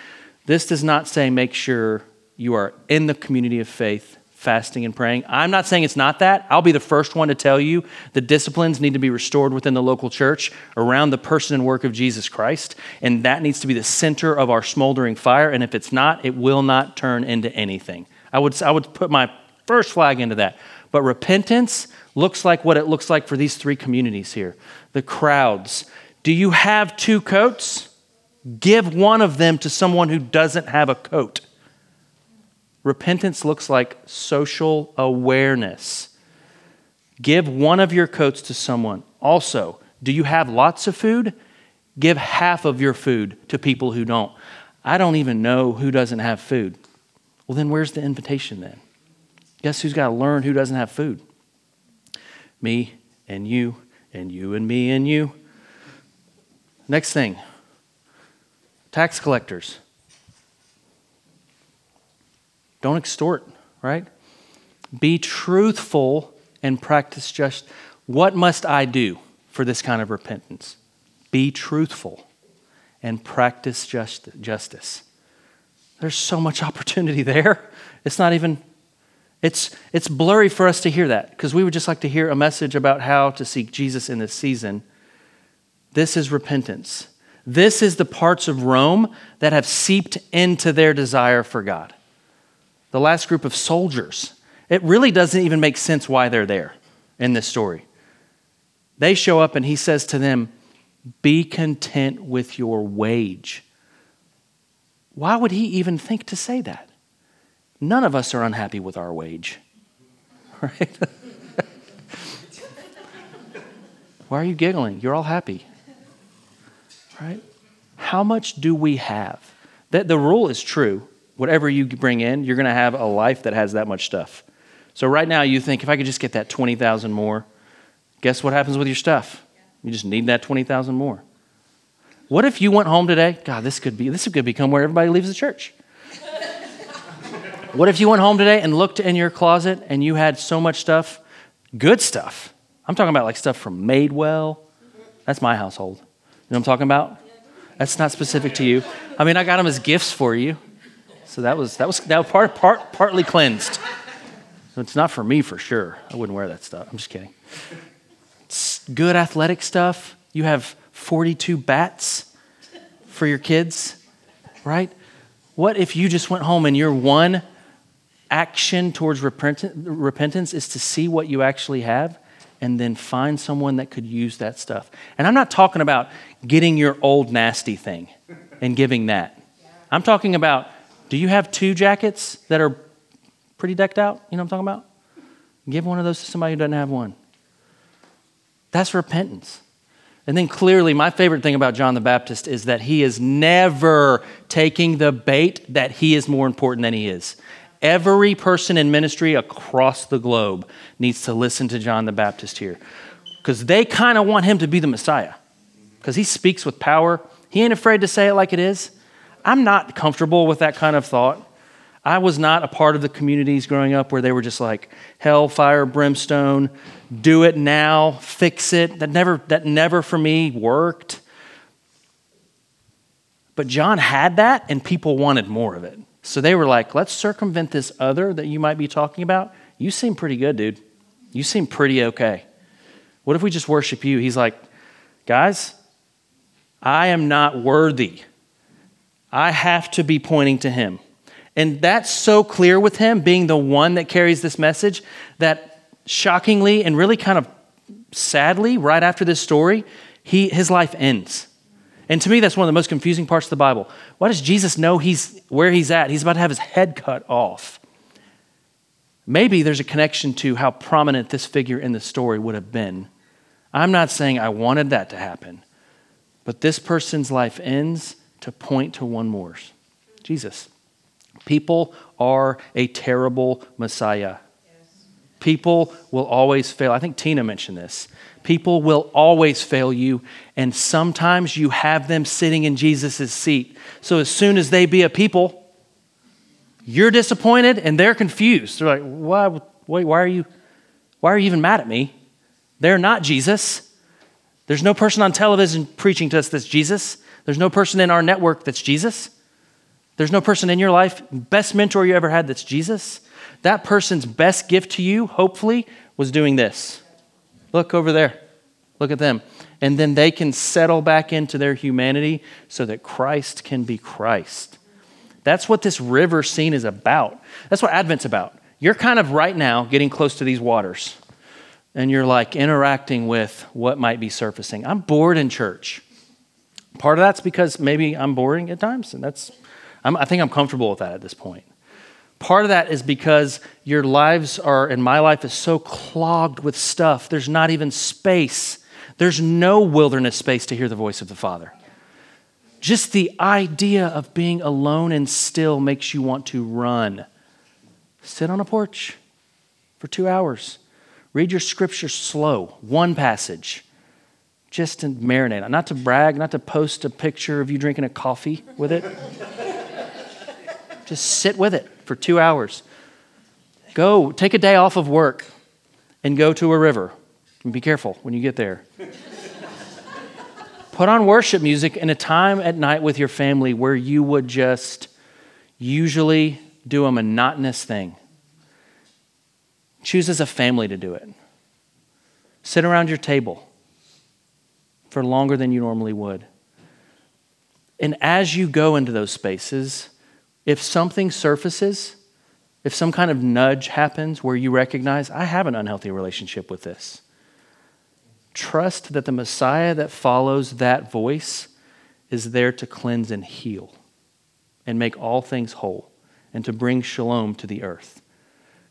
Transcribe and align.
this 0.47 0.67
does 0.67 0.83
not 0.83 1.07
say 1.07 1.31
make 1.31 1.55
sure 1.55 2.03
you 2.37 2.55
are 2.55 2.75
in 2.89 3.07
the 3.07 3.15
community 3.15 3.61
of 3.61 3.69
faith 3.69 4.19
fasting 4.43 4.85
and 4.85 4.95
praying. 4.95 5.25
I'm 5.29 5.51
not 5.51 5.67
saying 5.67 5.85
it's 5.85 5.97
not 5.97 6.19
that. 6.19 6.47
I'll 6.51 6.63
be 6.63 6.73
the 6.73 6.81
first 6.81 7.15
one 7.15 7.29
to 7.29 7.35
tell 7.35 7.61
you 7.61 7.85
the 8.13 8.21
disciplines 8.21 8.81
need 8.81 8.93
to 8.93 8.99
be 8.99 9.09
restored 9.09 9.55
within 9.55 9.73
the 9.73 9.83
local 9.83 10.11
church 10.11 10.51
around 10.77 11.11
the 11.11 11.19
person 11.19 11.55
and 11.55 11.65
work 11.65 11.85
of 11.85 11.93
Jesus 11.93 12.29
Christ. 12.29 12.75
And 13.01 13.23
that 13.23 13.41
needs 13.41 13.61
to 13.61 13.67
be 13.67 13.75
the 13.75 13.85
center 13.85 14.35
of 14.35 14.51
our 14.51 14.63
smoldering 14.63 15.15
fire. 15.15 15.49
And 15.49 15.63
if 15.63 15.75
it's 15.75 15.93
not, 15.93 16.25
it 16.25 16.37
will 16.37 16.63
not 16.63 16.97
turn 16.97 17.23
into 17.23 17.51
anything. 17.55 18.07
I 18.33 18.41
would, 18.41 18.61
I 18.63 18.73
would 18.73 18.93
put 18.93 19.11
my 19.11 19.33
first 19.67 19.93
flag 19.93 20.21
into 20.21 20.35
that. 20.35 20.59
But 20.91 21.03
repentance 21.03 21.89
looks 22.15 22.45
like 22.45 22.65
what 22.65 22.77
it 22.77 22.87
looks 22.87 23.09
like 23.09 23.29
for 23.29 23.37
these 23.37 23.57
three 23.57 23.77
communities 23.77 24.33
here 24.35 24.57
the 24.93 25.03
crowds. 25.03 25.87
Do 26.23 26.33
you 26.33 26.51
have 26.51 26.97
two 26.97 27.21
coats? 27.21 27.89
Give 28.59 28.93
one 28.93 29.23
of 29.23 29.39
them 29.39 29.57
to 29.59 29.71
someone 29.71 30.09
who 30.09 30.19
doesn't 30.19 30.69
have 30.69 30.89
a 30.89 30.95
coat. 30.97 31.41
Repentance 32.85 33.45
looks 33.45 33.71
like 33.71 33.99
social 34.07 34.93
awareness. 34.97 36.09
Give 37.21 37.49
one 37.49 37.79
of 37.79 37.93
your 37.93 38.09
coats 38.09 38.43
to 38.43 38.55
someone. 38.55 39.05
Also, 39.21 39.79
do 40.03 40.11
you 40.13 40.25
have 40.25 40.49
lots 40.49 40.87
of 40.87 40.97
food? 40.97 41.35
Give 41.99 42.17
half 42.17 42.65
of 42.65 42.81
your 42.81 42.95
food 42.95 43.37
to 43.49 43.59
people 43.59 43.93
who 43.93 44.05
don't. 44.05 44.33
I 44.85 44.99
don't 44.99 45.17
even 45.17 45.43
know 45.43 45.73
who 45.73 45.91
doesn't 45.91 46.19
have 46.19 46.41
food. 46.41 46.77
Well, 47.47 47.55
then 47.55 47.71
where's 47.71 47.93
the 47.93 48.03
invitation 48.03 48.61
then? 48.61 48.81
Guess 49.63 49.83
who's 49.83 49.93
got 49.93 50.09
to 50.09 50.15
learn 50.15 50.43
who 50.43 50.53
doesn't 50.53 50.77
have 50.77 50.91
food? 50.91 51.21
Me 52.61 52.95
and 53.29 53.47
you, 53.47 53.77
and 54.13 54.33
you 54.33 54.55
and 54.55 54.67
me 54.67 54.91
and 54.91 55.07
you. 55.07 55.33
Next 56.89 57.13
thing 57.13 57.39
tax 58.91 59.19
collectors. 59.21 59.79
Don't 62.83 62.97
extort, 62.97 63.49
right? 63.81 64.07
Be 64.99 65.19
truthful 65.19 66.35
and 66.63 66.83
practice 66.83 67.33
just 67.33 67.67
what 68.07 68.37
must 68.37 68.67
I 68.67 68.85
do 68.85 69.19
for 69.51 69.65
this 69.65 69.81
kind 69.81 70.03
of 70.03 70.11
repentance? 70.11 70.77
Be 71.31 71.51
truthful 71.51 72.29
and 73.03 73.23
practice 73.25 73.87
just, 73.87 74.29
justice. 74.41 75.05
There's 76.01 76.17
so 76.17 76.41
much 76.41 76.63
opportunity 76.63 77.23
there. 77.23 77.71
It's 78.05 78.19
not 78.19 78.35
even 78.35 78.59
it's 79.41 79.75
it's 79.93 80.07
blurry 80.07 80.49
for 80.49 80.69
us 80.69 80.81
to 80.83 80.91
hear 80.91 81.09
that 81.09 81.31
because 81.31 81.53
we 81.53 81.65
would 81.65 81.73
just 81.73 81.89
like 81.89 82.01
to 82.01 82.09
hear 82.09 82.31
a 82.31 82.37
message 82.37 82.77
about 82.77 83.01
how 83.01 83.31
to 83.31 83.45
seek 83.45 83.73
Jesus 83.73 84.09
in 84.09 84.19
this 84.19 84.33
season. 84.33 84.85
This 85.93 86.17
is 86.17 86.31
repentance. 86.31 87.09
This 87.45 87.83
is 87.83 87.97
the 87.97 88.05
parts 88.05 88.47
of 88.47 88.63
Rome 88.63 89.13
that 89.41 89.53
have 89.53 89.67
seeped 89.67 90.17
into 90.31 90.73
their 90.73 90.95
desire 90.95 91.43
for 91.43 91.63
God 91.63 91.93
the 92.93 93.01
last 93.01 93.29
group 93.29 93.45
of 93.45 93.57
soldiers. 93.57 94.35
It 94.69 94.83
really 94.85 95.11
doesn't 95.11 95.41
even 95.41 95.59
make 95.59 95.77
sense 95.77 96.09
why 96.09 96.29
they're 96.29 96.47
there 96.47 96.75
in 97.19 97.33
this 97.33 97.47
story. 97.47 97.87
They 98.99 99.15
show 99.15 99.41
up 99.41 99.57
and 99.57 99.67
he 99.67 99.75
says 99.75 100.07
to 100.07 100.19
them, 100.19 100.53
Be 101.23 101.43
content 101.43 102.23
with 102.23 102.59
your 102.59 102.87
wage. 102.87 103.65
Why 105.15 105.37
would 105.37 105.51
he 105.51 105.65
even 105.67 105.99
think 105.99 106.25
to 106.27 106.37
say 106.37 106.61
that? 106.61 106.89
None 107.81 108.05
of 108.05 108.15
us 108.15 108.33
are 108.33 108.45
unhappy 108.45 108.79
with 108.79 108.97
our 108.97 109.13
wage, 109.13 109.59
right? 110.63 110.99
Why 114.29 114.41
are 114.41 114.45
you 114.45 114.55
giggling? 114.55 115.01
You're 115.01 115.15
all 115.15 115.25
happy, 115.25 115.67
right? 117.21 117.43
How 117.97 118.23
much 118.23 118.55
do 118.55 118.75
we 118.75 118.97
have? 118.97 119.53
That 119.91 120.09
the 120.09 120.19
rule 120.19 120.49
is 120.49 120.63
true 120.63 121.09
whatever 121.43 121.69
you 121.69 121.85
bring 121.87 122.21
in, 122.21 122.45
you're 122.45 122.55
going 122.55 122.67
to 122.67 122.73
have 122.73 122.95
a 122.95 123.05
life 123.05 123.43
that 123.43 123.53
has 123.53 123.73
that 123.73 123.89
much 123.89 124.07
stuff. 124.07 124.45
So 124.95 125.09
right 125.09 125.27
now 125.27 125.43
you 125.43 125.59
think 125.59 125.83
if 125.83 125.89
I 125.89 125.97
could 125.97 126.07
just 126.07 126.21
get 126.21 126.35
that 126.35 126.49
20,000 126.49 127.11
more, 127.11 127.45
guess 128.21 128.45
what 128.45 128.53
happens 128.53 128.79
with 128.79 128.87
your 128.87 128.95
stuff? 128.95 129.45
You 129.83 129.91
just 129.91 130.05
need 130.05 130.27
that 130.27 130.43
20,000 130.43 130.95
more. 130.95 131.21
What 132.29 132.45
if 132.45 132.61
you 132.61 132.71
went 132.71 132.87
home 132.87 133.09
today? 133.09 133.41
God, 133.45 133.65
this 133.65 133.81
could 133.81 133.99
be 133.99 134.09
this 134.09 134.29
could 134.29 134.45
become 134.45 134.71
where 134.71 134.85
everybody 134.85 135.11
leaves 135.11 135.27
the 135.27 135.35
church. 135.35 135.75
what 137.73 137.89
if 137.89 137.99
you 137.99 138.09
went 138.09 138.23
home 138.23 138.39
today 138.39 138.61
and 138.61 138.73
looked 138.79 139.01
in 139.01 139.17
your 139.17 139.29
closet 139.29 139.83
and 139.89 140.05
you 140.05 140.15
had 140.15 140.39
so 140.39 140.61
much 140.61 140.77
stuff, 140.77 141.19
good 141.77 142.01
stuff, 142.01 142.55
I'm 142.87 142.95
talking 142.95 143.11
about 143.11 143.25
like 143.25 143.37
stuff 143.37 143.57
from 143.57 143.85
Madewell. 143.85 144.59
That's 145.25 145.43
my 145.43 145.57
household. 145.57 145.97
You 145.97 146.05
know 146.05 146.07
what 146.51 146.57
I'm 146.59 146.63
talking 146.63 146.85
about? 146.85 147.19
That's 147.79 147.99
not 147.99 148.13
specific 148.13 148.55
to 148.55 148.65
you. 148.65 148.85
I 149.19 149.25
mean, 149.25 149.37
I 149.37 149.43
got 149.43 149.57
them 149.57 149.67
as 149.67 149.81
gifts 149.81 150.13
for 150.13 150.37
you. 150.37 150.57
So 151.33 151.41
that 151.41 151.57
was 151.57 151.79
that 151.79 151.87
was 151.87 152.07
was 152.07 152.27
part, 152.27 152.55
part 152.55 152.93
partly 152.93 153.23
cleansed. 153.23 153.81
So 154.75 154.83
it's 154.83 154.95
not 154.95 155.11
for 155.11 155.25
me 155.25 155.41
for 155.41 155.57
sure. 155.57 155.97
I 156.11 156.17
wouldn't 156.17 156.37
wear 156.37 156.47
that 156.49 156.63
stuff. 156.63 156.89
I'm 156.91 156.99
just 156.99 157.09
kidding. 157.09 157.33
It's 158.45 158.87
good 158.91 159.17
athletic 159.17 159.63
stuff. 159.63 160.15
You 160.35 160.45
have 160.45 160.77
42 160.93 161.57
bats 161.57 162.37
for 163.07 163.27
your 163.27 163.39
kids, 163.39 163.97
right? 164.63 164.93
What 165.55 165.79
if 165.79 165.97
you 165.97 166.11
just 166.11 166.29
went 166.29 166.45
home 166.45 166.67
and 166.67 166.77
your 166.77 166.93
one 166.93 167.41
action 168.31 168.93
towards 168.93 169.23
repentance 169.23 170.53
is 170.53 170.69
to 170.69 170.79
see 170.79 171.09
what 171.09 171.29
you 171.29 171.41
actually 171.41 171.81
have 171.81 172.19
and 172.61 172.79
then 172.79 172.95
find 172.95 173.41
someone 173.41 173.77
that 173.77 173.91
could 173.91 174.05
use 174.05 174.37
that 174.37 174.59
stuff? 174.59 174.91
And 175.17 175.27
I'm 175.27 175.35
not 175.35 175.51
talking 175.51 175.81
about 175.81 176.11
getting 176.47 176.77
your 176.77 176.99
old 177.01 177.33
nasty 177.33 177.77
thing 177.77 178.09
and 178.61 178.77
giving 178.77 179.07
that. 179.07 179.41
I'm 179.91 180.03
talking 180.03 180.35
about 180.35 180.69
do 181.13 181.19
you 181.19 181.29
have 181.29 181.51
two 181.51 181.75
jackets 181.75 182.37
that 182.49 182.63
are 182.63 182.75
pretty 183.59 183.75
decked 183.75 183.99
out? 183.99 184.23
You 184.31 184.39
know 184.39 184.45
what 184.45 184.55
I'm 184.55 184.65
talking 184.65 184.67
about? 184.67 184.87
Give 185.69 185.85
one 185.85 185.99
of 185.99 186.07
those 186.07 186.21
to 186.21 186.25
somebody 186.25 186.55
who 186.55 186.57
doesn't 186.57 186.73
have 186.73 186.89
one. 186.89 187.15
That's 188.71 188.95
repentance. 188.95 189.61
And 190.27 190.39
then 190.39 190.49
clearly, 190.49 190.95
my 190.95 191.11
favorite 191.11 191.43
thing 191.43 191.55
about 191.55 191.75
John 191.75 191.93
the 191.93 192.01
Baptist 192.01 192.49
is 192.49 192.65
that 192.65 192.81
he 192.81 193.03
is 193.03 193.21
never 193.21 194.25
taking 194.49 194.97
the 194.97 195.13
bait 195.13 195.67
that 195.75 195.91
he 195.91 196.15
is 196.15 196.29
more 196.29 196.47
important 196.47 196.83
than 196.83 196.95
he 196.95 197.11
is. 197.11 197.37
Every 197.83 198.35
person 198.35 198.79
in 198.79 198.91
ministry 198.91 199.35
across 199.35 200.07
the 200.07 200.19
globe 200.19 200.67
needs 200.99 201.25
to 201.25 201.35
listen 201.35 201.69
to 201.69 201.79
John 201.79 202.07
the 202.07 202.13
Baptist 202.13 202.57
here 202.57 202.79
because 203.37 203.67
they 203.67 203.85
kind 203.85 204.17
of 204.17 204.27
want 204.27 204.47
him 204.47 204.57
to 204.57 204.67
be 204.67 204.81
the 204.81 204.87
Messiah 204.87 205.35
because 205.99 206.17
he 206.17 206.25
speaks 206.25 206.65
with 206.65 206.79
power. 206.79 207.21
He 207.51 207.61
ain't 207.61 207.75
afraid 207.75 208.01
to 208.01 208.09
say 208.09 208.29
it 208.29 208.33
like 208.33 208.55
it 208.55 208.59
is. 208.59 208.93
I'm 209.45 209.65
not 209.65 209.95
comfortable 209.95 210.47
with 210.47 210.61
that 210.61 210.77
kind 210.77 210.97
of 210.97 211.05
thought. 211.05 211.49
I 212.05 212.19
was 212.19 212.39
not 212.39 212.65
a 212.65 212.69
part 212.69 212.97
of 212.97 213.03
the 213.03 213.09
communities 213.09 213.67
growing 213.67 213.95
up 213.95 214.11
where 214.11 214.21
they 214.21 214.33
were 214.33 214.43
just 214.43 214.61
like 214.61 214.89
hell, 215.19 215.49
fire, 215.49 215.87
brimstone, 215.87 216.71
do 217.21 217.45
it 217.45 217.57
now, 217.57 218.13
fix 218.13 218.73
it. 218.73 218.99
That 218.99 219.11
never, 219.11 219.41
that 219.49 219.65
never 219.65 220.03
for 220.03 220.19
me 220.19 220.51
worked. 220.51 221.21
But 223.55 223.67
John 223.67 223.99
had 223.99 224.37
that, 224.37 224.65
and 224.69 224.83
people 224.83 225.19
wanted 225.19 225.47
more 225.47 225.77
of 225.77 225.85
it. 225.85 225.99
So 226.23 226.41
they 226.41 226.55
were 226.55 226.67
like, 226.67 226.95
let's 226.95 227.13
circumvent 227.13 227.71
this 227.71 227.93
other 228.01 228.33
that 228.33 228.47
you 228.47 228.59
might 228.59 228.79
be 228.79 228.89
talking 228.89 229.23
about. 229.23 229.55
You 229.79 229.91
seem 229.91 230.15
pretty 230.15 230.37
good, 230.37 230.57
dude. 230.57 230.81
You 231.33 231.43
seem 231.43 231.67
pretty 231.67 232.03
okay. 232.05 232.45
What 233.25 233.37
if 233.37 233.43
we 233.43 233.51
just 233.51 233.69
worship 233.69 234.05
you? 234.05 234.19
He's 234.19 234.37
like, 234.37 234.61
guys, 235.27 235.75
I 236.83 237.09
am 237.09 237.29
not 237.29 237.63
worthy. 237.63 238.23
I 239.33 239.51
have 239.51 239.91
to 239.93 240.05
be 240.05 240.19
pointing 240.19 240.59
to 240.59 240.71
him. 240.71 241.01
And 241.57 241.81
that's 241.81 242.11
so 242.11 242.45
clear 242.45 242.79
with 242.79 242.97
him 242.97 243.21
being 243.21 243.47
the 243.47 243.57
one 243.57 243.95
that 243.95 244.09
carries 244.09 244.43
this 244.43 244.59
message 244.59 245.03
that 245.39 245.89
shockingly 246.07 246.85
and 246.85 246.97
really 246.97 247.17
kind 247.17 247.39
of 247.39 247.49
sadly, 248.13 248.79
right 248.79 249.03
after 249.03 249.25
this 249.25 249.41
story, 249.41 249.85
he, 250.23 250.49
his 250.49 250.71
life 250.71 250.95
ends. 250.99 251.49
And 252.09 252.21
to 252.23 252.31
me, 252.31 252.41
that's 252.41 252.57
one 252.57 252.65
of 252.65 252.69
the 252.69 252.73
most 252.73 252.89
confusing 252.89 253.27
parts 253.27 253.47
of 253.47 253.51
the 253.51 253.57
Bible. 253.57 253.89
Why 254.19 254.29
does 254.29 254.41
Jesus 254.41 254.77
know 254.77 254.99
he's 254.99 255.41
where 255.49 255.71
he's 255.71 255.91
at? 255.91 256.11
He's 256.11 256.23
about 256.23 256.35
to 256.35 256.41
have 256.41 256.51
his 256.51 256.59
head 256.59 256.97
cut 256.97 257.25
off. 257.29 257.81
Maybe 259.27 259.63
there's 259.63 259.81
a 259.81 259.85
connection 259.85 260.35
to 260.35 260.57
how 260.57 260.73
prominent 260.73 261.31
this 261.31 261.47
figure 261.47 261.79
in 261.79 261.93
the 261.93 262.01
story 262.01 262.39
would 262.39 262.55
have 262.55 262.73
been. 262.73 263.09
I'm 263.73 263.93
not 263.93 264.11
saying 264.11 264.39
I 264.39 264.51
wanted 264.51 264.91
that 264.91 265.11
to 265.11 265.17
happen, 265.17 265.63
but 266.45 266.61
this 266.61 266.79
person's 266.79 267.31
life 267.31 267.61
ends 267.61 268.17
to 268.43 268.53
point 268.53 268.95
to 268.95 269.05
one 269.05 269.29
more 269.29 269.57
Jesus. 270.23 270.69
People 271.45 271.95
are 272.19 272.59
a 272.77 272.87
terrible 272.87 273.65
Messiah. 273.79 274.37
People 275.41 275.93
will 276.13 276.25
always 276.25 276.71
fail. 276.71 276.93
I 276.93 277.01
think 277.01 277.17
Tina 277.17 277.43
mentioned 277.43 277.77
this. 277.77 278.07
People 278.45 278.83
will 278.83 279.11
always 279.13 279.63
fail 279.63 279.93
you, 279.93 280.21
and 280.57 280.75
sometimes 280.75 281.57
you 281.57 281.71
have 281.71 282.07
them 282.07 282.25
sitting 282.25 282.65
in 282.65 282.77
Jesus' 282.77 283.33
seat. 283.33 283.77
So 284.01 284.19
as 284.19 284.29
soon 284.29 284.57
as 284.57 284.71
they 284.71 284.87
be 284.87 285.03
a 285.03 285.11
people, 285.11 285.65
you're 286.85 287.11
disappointed 287.11 287.79
and 287.79 287.99
they're 287.99 288.15
confused. 288.15 288.79
They're 288.79 288.89
like, 288.89 289.03
why, 289.03 289.61
wait, 289.87 290.05
why 290.05 290.21
are 290.23 290.27
you 290.27 290.45
why 291.21 291.33
are 291.33 291.39
you 291.39 291.47
even 291.47 291.61
mad 291.61 291.81
at 291.81 291.87
me? 291.87 292.13
They're 292.81 292.99
not 292.99 293.23
Jesus. 293.23 293.93
There's 294.67 294.83
no 294.83 294.93
person 294.93 295.23
on 295.23 295.31
television 295.31 295.87
preaching 295.87 296.29
to 296.31 296.39
us 296.39 296.49
that's 296.49 296.65
Jesus. 296.65 297.19
There's 297.45 297.59
no 297.59 297.71
person 297.71 298.01
in 298.01 298.11
our 298.11 298.23
network 298.23 298.65
that's 298.65 298.83
Jesus. 298.83 299.31
There's 300.17 300.33
no 300.33 300.41
person 300.41 300.71
in 300.71 300.79
your 300.79 300.91
life, 300.91 301.23
best 301.33 301.75
mentor 301.75 302.07
you 302.07 302.15
ever 302.15 302.29
had 302.29 302.47
that's 302.47 302.65
Jesus. 302.65 303.21
That 303.63 303.85
person's 303.85 304.27
best 304.27 304.69
gift 304.69 304.93
to 304.93 305.03
you, 305.03 305.27
hopefully, 305.27 305.87
was 306.17 306.31
doing 306.31 306.57
this. 306.57 307.03
Look 307.73 307.95
over 307.95 308.13
there. 308.13 308.39
Look 308.99 309.11
at 309.11 309.19
them. 309.19 309.43
And 309.81 309.99
then 309.99 310.15
they 310.15 310.31
can 310.31 310.53
settle 310.53 311.03
back 311.03 311.33
into 311.33 311.59
their 311.59 311.75
humanity 311.75 312.43
so 312.69 312.85
that 312.87 313.03
Christ 313.03 313.65
can 313.65 313.85
be 313.85 313.99
Christ. 313.99 314.79
That's 315.45 315.69
what 315.69 315.83
this 315.83 316.01
river 316.01 316.43
scene 316.43 316.75
is 316.75 316.85
about. 316.85 317.43
That's 317.69 317.83
what 317.83 317.93
Advent's 317.93 318.25
about. 318.25 318.57
You're 318.79 318.95
kind 318.95 319.19
of 319.19 319.33
right 319.33 319.57
now 319.57 319.85
getting 319.85 320.11
close 320.11 320.39
to 320.39 320.45
these 320.45 320.61
waters, 320.61 321.17
and 321.95 322.11
you're 322.11 322.27
like 322.27 322.55
interacting 322.55 323.27
with 323.27 323.65
what 323.73 323.99
might 323.99 324.21
be 324.21 324.29
surfacing. 324.29 324.87
I'm 324.87 325.01
bored 325.01 325.39
in 325.39 325.49
church. 325.49 326.03
Part 327.03 327.19
of 327.19 327.25
that's 327.25 327.41
because 327.41 327.81
maybe 327.81 328.17
I'm 328.17 328.37
boring 328.37 328.71
at 328.71 328.79
times, 328.79 329.13
and 329.13 329.25
that's 329.25 329.51
I'm, 330.05 330.17
I 330.17 330.25
think 330.25 330.41
I'm 330.41 330.49
comfortable 330.49 330.89
with 330.89 331.01
that 331.01 331.15
at 331.15 331.21
this 331.21 331.35
point. 331.35 331.65
Part 332.39 332.65
of 332.65 332.69
that 332.69 332.93
is 332.93 333.03
because 333.03 333.59
your 333.83 334.05
lives 334.05 334.61
are, 334.61 334.87
and 334.87 335.03
my 335.03 335.19
life 335.19 335.45
is 335.45 335.53
so 335.53 335.81
clogged 335.81 336.61
with 336.61 336.77
stuff, 336.77 337.29
there's 337.29 337.49
not 337.49 337.71
even 337.71 337.91
space. 337.91 338.79
There's 339.19 339.41
no 339.41 339.81
wilderness 339.81 340.37
space 340.37 340.65
to 340.67 340.77
hear 340.77 340.89
the 340.89 340.95
voice 340.95 341.21
of 341.21 341.27
the 341.27 341.35
Father. 341.35 341.73
Just 342.81 343.11
the 343.11 343.33
idea 343.41 344.07
of 344.07 344.33
being 344.33 344.63
alone 344.63 345.11
and 345.11 345.29
still 345.29 345.81
makes 345.81 346.15
you 346.15 346.23
want 346.23 346.47
to 346.47 346.63
run. 346.63 347.27
Sit 348.23 348.49
on 348.49 348.61
a 348.61 348.65
porch 348.65 349.17
for 349.99 350.07
two 350.07 350.29
hours. 350.29 350.79
Read 351.33 351.51
your 351.51 351.59
scripture 351.59 352.09
slow, 352.09 352.77
one 352.81 353.17
passage, 353.17 353.85
just 354.73 355.01
to 355.01 355.11
marinate. 355.11 355.69
Not 355.69 355.89
to 355.89 355.95
brag, 355.95 356.37
not 356.37 356.51
to 356.53 356.59
post 356.59 357.05
a 357.05 357.11
picture 357.11 357.61
of 357.61 357.71
you 357.71 357.77
drinking 357.77 358.05
a 358.05 358.09
coffee 358.09 358.65
with 358.79 358.91
it. 358.91 359.05
Just 361.05 361.27
sit 361.27 361.59
with 361.59 361.75
it 361.75 361.87
for 362.07 362.17
two 362.17 362.41
hours. 362.41 362.83
Go, 363.93 364.33
take 364.33 364.55
a 364.55 364.59
day 364.59 364.75
off 364.75 364.97
of 364.97 365.09
work 365.09 365.45
and 366.25 366.39
go 366.39 366.55
to 366.55 366.73
a 366.73 366.79
river. 366.79 367.13
And 367.65 367.73
be 367.73 367.83
careful 367.83 368.19
when 368.23 368.33
you 368.33 368.41
get 368.41 368.57
there. 368.57 368.83
Put 370.93 371.09
on 371.11 371.27
worship 371.27 371.61
music 371.61 371.99
in 371.99 372.09
a 372.09 372.15
time 372.15 372.59
at 372.59 372.75
night 372.75 373.03
with 373.03 373.19
your 373.19 373.29
family 373.29 373.75
where 373.75 373.95
you 373.95 374.23
would 374.23 374.49
just 374.49 375.09
usually 375.79 376.59
do 376.89 377.05
a 377.05 377.13
monotonous 377.13 377.85
thing. 377.85 378.17
Choose 380.03 380.31
as 380.31 380.41
a 380.41 380.47
family 380.47 380.89
to 380.89 380.97
do 380.97 381.15
it. 381.15 381.29
Sit 382.63 382.87
around 382.87 383.11
your 383.11 383.19
table 383.19 383.69
for 385.13 385.23
longer 385.23 385.57
than 385.57 385.73
you 385.73 385.81
normally 385.81 386.13
would. 386.13 386.47
And 388.01 388.17
as 388.21 388.57
you 388.57 388.67
go 388.67 388.97
into 388.97 389.13
those 389.13 389.31
spaces, 389.31 390.09
if 390.65 390.81
something 390.81 391.31
surfaces, 391.31 392.17
if 392.83 392.95
some 392.95 393.13
kind 393.13 393.31
of 393.31 393.43
nudge 393.43 393.89
happens 393.89 394.43
where 394.43 394.57
you 394.57 394.71
recognize, 394.71 395.31
I 395.31 395.45
have 395.45 395.67
an 395.67 395.75
unhealthy 395.75 396.11
relationship 396.11 396.71
with 396.71 396.83
this, 396.83 397.21
trust 398.55 399.13
that 399.13 399.27
the 399.27 399.33
Messiah 399.33 399.95
that 399.95 400.11
follows 400.11 400.79
that 400.79 401.13
voice 401.13 401.69
is 402.31 402.53
there 402.53 402.73
to 402.73 402.87
cleanse 402.87 403.31
and 403.31 403.45
heal 403.45 403.95
and 404.87 404.99
make 404.99 405.19
all 405.19 405.43
things 405.43 405.75
whole 405.75 406.11
and 406.55 406.65
to 406.65 406.73
bring 406.73 407.03
shalom 407.03 407.55
to 407.57 407.67
the 407.67 407.83
earth. 407.83 408.23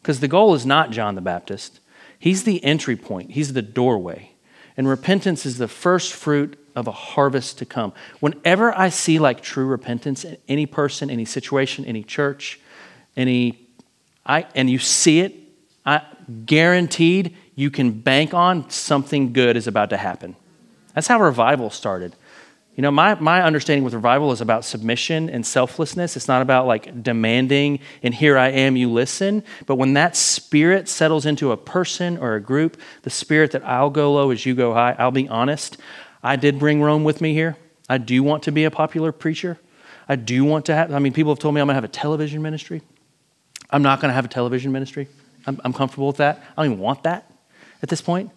Because 0.01 0.19
the 0.19 0.27
goal 0.27 0.53
is 0.53 0.65
not 0.65 0.91
John 0.91 1.15
the 1.15 1.21
Baptist, 1.21 1.79
he's 2.17 2.43
the 2.43 2.63
entry 2.63 2.95
point, 2.95 3.31
he's 3.31 3.53
the 3.53 3.61
doorway. 3.61 4.30
And 4.77 4.87
repentance 4.87 5.45
is 5.45 5.57
the 5.57 5.67
first 5.67 6.13
fruit 6.13 6.57
of 6.75 6.87
a 6.87 6.91
harvest 6.91 7.57
to 7.59 7.65
come. 7.65 7.93
Whenever 8.19 8.77
I 8.77 8.89
see 8.89 9.19
like 9.19 9.41
true 9.41 9.65
repentance 9.65 10.23
in 10.23 10.37
any 10.47 10.65
person, 10.65 11.09
any 11.09 11.25
situation, 11.25 11.85
any 11.85 12.03
church, 12.03 12.59
any 13.17 13.67
I 14.25 14.45
and 14.55 14.69
you 14.69 14.79
see 14.79 15.19
it, 15.19 15.35
I 15.85 16.03
guaranteed 16.45 17.35
you 17.55 17.69
can 17.71 17.91
bank 17.91 18.33
on 18.33 18.69
something 18.69 19.33
good 19.33 19.57
is 19.57 19.67
about 19.67 19.89
to 19.89 19.97
happen. 19.97 20.35
That's 20.93 21.07
how 21.07 21.19
revival 21.21 21.69
started. 21.69 22.15
You 22.75 22.81
know, 22.81 22.91
my, 22.91 23.15
my 23.15 23.43
understanding 23.43 23.83
with 23.83 23.93
revival 23.93 24.31
is 24.31 24.39
about 24.39 24.63
submission 24.63 25.29
and 25.29 25.45
selflessness. 25.45 26.15
It's 26.15 26.29
not 26.29 26.41
about 26.41 26.67
like 26.67 27.03
demanding 27.03 27.79
and 28.01 28.13
here 28.13 28.37
I 28.37 28.47
am, 28.49 28.77
you 28.77 28.89
listen. 28.89 29.43
But 29.65 29.75
when 29.75 29.93
that 29.93 30.15
spirit 30.15 30.87
settles 30.87 31.25
into 31.25 31.51
a 31.51 31.57
person 31.57 32.17
or 32.17 32.35
a 32.35 32.41
group, 32.41 32.79
the 33.01 33.09
spirit 33.09 33.51
that 33.51 33.65
I'll 33.65 33.89
go 33.89 34.13
low 34.13 34.31
as 34.31 34.45
you 34.45 34.55
go 34.55 34.73
high, 34.73 34.95
I'll 34.97 35.11
be 35.11 35.27
honest. 35.27 35.77
I 36.23 36.37
did 36.37 36.59
bring 36.59 36.81
Rome 36.81 37.03
with 37.03 37.19
me 37.19 37.33
here. 37.33 37.57
I 37.89 37.97
do 37.97 38.23
want 38.23 38.43
to 38.43 38.51
be 38.53 38.63
a 38.63 38.71
popular 38.71 39.11
preacher. 39.11 39.59
I 40.07 40.15
do 40.15 40.45
want 40.45 40.65
to 40.67 40.75
have, 40.75 40.93
I 40.93 40.99
mean, 40.99 41.13
people 41.13 41.33
have 41.33 41.39
told 41.39 41.53
me 41.53 41.59
I'm 41.61 41.67
going 41.67 41.73
to 41.73 41.77
have 41.77 41.83
a 41.83 41.89
television 41.89 42.41
ministry. 42.41 42.81
I'm 43.69 43.81
not 43.81 43.99
going 43.99 44.09
to 44.09 44.15
have 44.15 44.25
a 44.25 44.29
television 44.29 44.71
ministry. 44.71 45.07
I'm, 45.45 45.59
I'm 45.65 45.73
comfortable 45.73 46.07
with 46.07 46.17
that. 46.17 46.41
I 46.55 46.63
don't 46.63 46.73
even 46.73 46.79
want 46.83 47.03
that 47.03 47.29
at 47.83 47.89
this 47.89 48.01
point. 48.01 48.31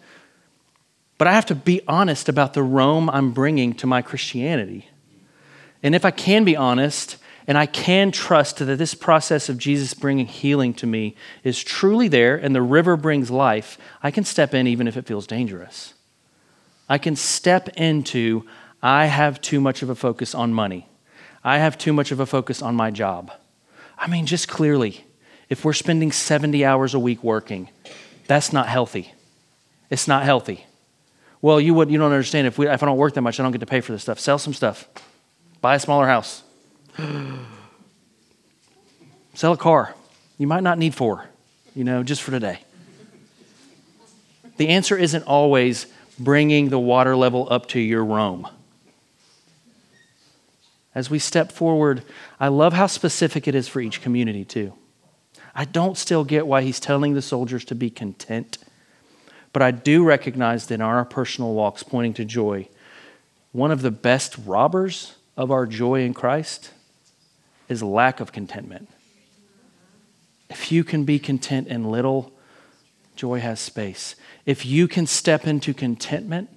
But 1.18 1.29
I 1.29 1.33
have 1.33 1.46
to 1.46 1.55
be 1.55 1.81
honest 1.87 2.29
about 2.29 2.55
the 2.55 2.62
Rome 2.62 3.09
I'm 3.09 3.33
bringing 3.33 3.74
to 3.74 3.87
my 3.87 4.03
Christianity. 4.03 4.88
And 5.83 5.94
if 5.94 6.05
I 6.05 6.11
can 6.11 6.44
be 6.44 6.57
honest, 6.57 7.18
and 7.46 7.59
I 7.59 7.66
can 7.66 8.11
trust 8.11 8.59
that 8.59 8.79
this 8.79 8.94
process 8.94 9.48
of 9.48 9.59
Jesus 9.59 9.92
bringing 9.92 10.27
healing 10.27 10.72
to 10.74 10.87
me 10.87 11.14
is 11.42 11.62
truly 11.62 12.09
there 12.09 12.37
and 12.37 12.55
the 12.55 12.62
river 12.62 12.96
brings 12.96 13.31
life, 13.31 13.77
I 14.03 14.11
can 14.11 14.24
step 14.24 14.55
in 14.55 14.66
even 14.66 14.88
if 14.88 14.96
it 14.96 15.07
feels 15.07 15.27
dangerous. 15.27 15.94
I 16.88 16.98
can 16.98 17.16
step 17.16 17.68
into, 17.77 18.46
I 18.83 19.07
have 19.07 19.40
too 19.40 19.61
much 19.61 19.83
of 19.83 19.90
a 19.90 19.94
focus 19.94 20.35
on 20.35 20.55
money. 20.55 20.88
I 21.42 21.59
have 21.59 21.77
too 21.77 21.92
much 21.92 22.11
of 22.12 22.20
a 22.20 22.27
focus 22.27 22.62
on 22.62 22.74
my 22.74 22.90
job. 22.90 23.31
I 23.98 24.07
mean, 24.07 24.24
just 24.24 24.48
clearly, 24.48 25.05
if 25.50 25.64
we're 25.64 25.74
spending 25.74 26.12
70 26.12 26.64
hours 26.64 26.94
a 26.94 26.98
week 26.98 27.22
working, 27.22 27.68
that's 28.27 28.53
not 28.53 28.68
healthy. 28.68 29.12
It's 29.90 30.09
not 30.09 30.24
healthy. 30.24 30.64
Well, 31.44 31.61
you, 31.61 31.74
would, 31.74 31.90
you 31.90 31.98
don't 31.98 32.11
understand. 32.11 32.46
If, 32.46 32.57
we, 32.57 32.66
if 32.66 32.83
I 32.83 32.87
don't 32.87 32.96
work 32.96 33.12
that 33.12 33.20
much, 33.20 33.38
I 33.38 33.42
don't 33.42 33.52
get 33.52 33.59
to 33.59 33.66
pay 33.66 33.83
for 33.83 33.92
this 33.92 34.00
stuff. 34.00 34.18
Sell 34.18 34.38
some 34.38 34.54
stuff. 34.54 34.88
Buy 35.61 35.74
a 35.74 35.78
smaller 35.78 36.07
house. 36.07 36.42
Sell 39.35 39.52
a 39.52 39.57
car. 39.59 39.94
You 40.38 40.46
might 40.46 40.62
not 40.62 40.78
need 40.78 40.94
four, 40.94 41.26
you 41.74 41.85
know, 41.85 42.02
just 42.02 42.22
for 42.22 42.30
today. 42.30 42.61
The 44.57 44.70
answer 44.70 44.96
isn't 44.96 45.24
always 45.24 45.85
bringing 46.18 46.70
the 46.70 46.78
water 46.78 47.14
level 47.14 47.46
up 47.50 47.66
to 47.68 47.78
your 47.78 48.07
Rome. 48.07 48.48
As 50.94 51.11
we 51.11 51.18
step 51.18 51.52
forward, 51.52 52.04
I 52.40 52.48
love 52.48 52.72
how 52.72 52.87
specific 52.87 53.46
it 53.46 53.54
is 53.54 53.68
for 53.68 53.83
each 53.83 54.00
community, 54.00 54.46
too. 54.46 54.72
I 55.54 55.66
don't 55.66 55.98
still 55.98 56.24
get 56.24 56.46
why 56.46 56.62
he's 56.62 56.80
telling 56.80 57.12
the 57.12 57.20
soldiers 57.20 57.66
to 57.66 57.74
be 57.74 57.90
content, 57.90 58.57
but 59.55 59.62
I 59.62 59.71
do 59.71 60.05
recognize 60.05 60.67
that 60.67 60.75
in 60.75 60.81
our 60.83 61.05
personal 61.05 61.55
walks 61.55 61.83
pointing 61.85 62.12
to 62.14 62.25
joy, 62.25 62.69
one 63.53 63.71
of 63.71 63.83
the 63.83 63.93
best 63.93 64.37
robbers 64.45 65.14
of 65.37 65.53
our 65.53 65.64
joy 65.64 66.03
in 66.03 66.12
Christ 66.12 66.73
is 67.69 67.81
lack 67.83 68.19
of 68.19 68.33
contentment. 68.33 68.90
If 70.51 70.73
you 70.73 70.83
can 70.83 71.05
be 71.05 71.21
content 71.21 71.69
in 71.69 71.85
little, 71.85 72.33
joy 73.14 73.38
has 73.38 73.61
space. 73.61 74.17
If 74.45 74.67
you 74.67 74.88
can 74.88 75.07
step 75.07 75.47
into 75.47 75.73
contentment, 75.73 76.51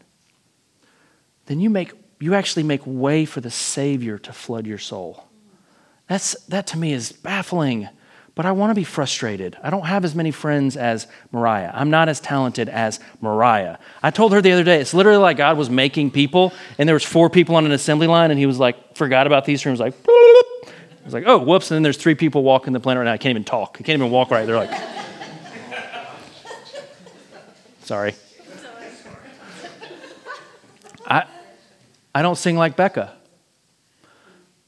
then 1.45 1.59
you 1.59 1.69
make 1.69 1.93
you 2.19 2.33
actually 2.33 2.63
make 2.63 2.81
way 2.83 3.25
for 3.25 3.41
the 3.41 3.51
Savior 3.51 4.17
to 4.17 4.33
flood 4.33 4.65
your 4.65 4.79
soul. 4.79 5.25
That's, 6.07 6.33
that 6.45 6.65
to 6.67 6.77
me 6.77 6.93
is 6.93 7.11
baffling, 7.11 7.89
but 8.37 8.45
I 8.45 8.51
want 8.51 8.69
to 8.69 8.75
be 8.75 8.83
frustrated. 8.83 9.57
I 9.63 9.71
don't 9.71 9.85
have 9.85 10.05
as 10.05 10.13
many 10.13 10.29
friends 10.29 10.77
as 10.77 11.07
Mariah. 11.31 11.71
I'm 11.73 11.89
not 11.89 12.07
as 12.07 12.19
talented 12.19 12.69
as 12.69 12.99
Mariah. 13.19 13.77
I 14.03 14.11
told 14.11 14.31
her 14.31 14.41
the 14.41 14.51
other 14.51 14.63
day, 14.63 14.79
it's 14.79 14.93
literally 14.93 15.17
like 15.17 15.37
God 15.37 15.57
was 15.57 15.71
making 15.71 16.11
people, 16.11 16.53
and 16.77 16.87
there 16.87 16.93
was 16.93 17.03
four 17.03 17.31
people 17.31 17.55
on 17.55 17.65
an 17.65 17.71
assembly 17.71 18.05
line, 18.05 18.29
and 18.29 18.39
he 18.39 18.45
was 18.45 18.59
like, 18.59 18.95
forgot 18.95 19.25
about 19.25 19.45
these 19.45 19.65
rooms, 19.65 19.79
like, 19.79 19.95
I 20.07 20.71
was 21.03 21.15
like, 21.15 21.23
oh, 21.25 21.39
whoops, 21.39 21.71
and 21.71 21.75
then 21.77 21.83
there's 21.83 21.97
three 21.97 22.13
people 22.13 22.43
walking 22.43 22.73
the 22.73 22.79
planet 22.79 22.99
right 22.99 23.05
now. 23.05 23.13
I 23.13 23.17
can't 23.17 23.31
even 23.31 23.43
talk. 23.43 23.77
I 23.79 23.83
can't 23.83 23.99
even 23.99 24.11
walk 24.11 24.29
right. 24.29 24.45
They're 24.45 24.55
like, 24.55 24.71
Sorry. 27.87 28.13
I, 31.07 31.23
I 32.13 32.21
don't 32.21 32.35
sing 32.35 32.55
like 32.57 32.75
Becca. 32.75 33.13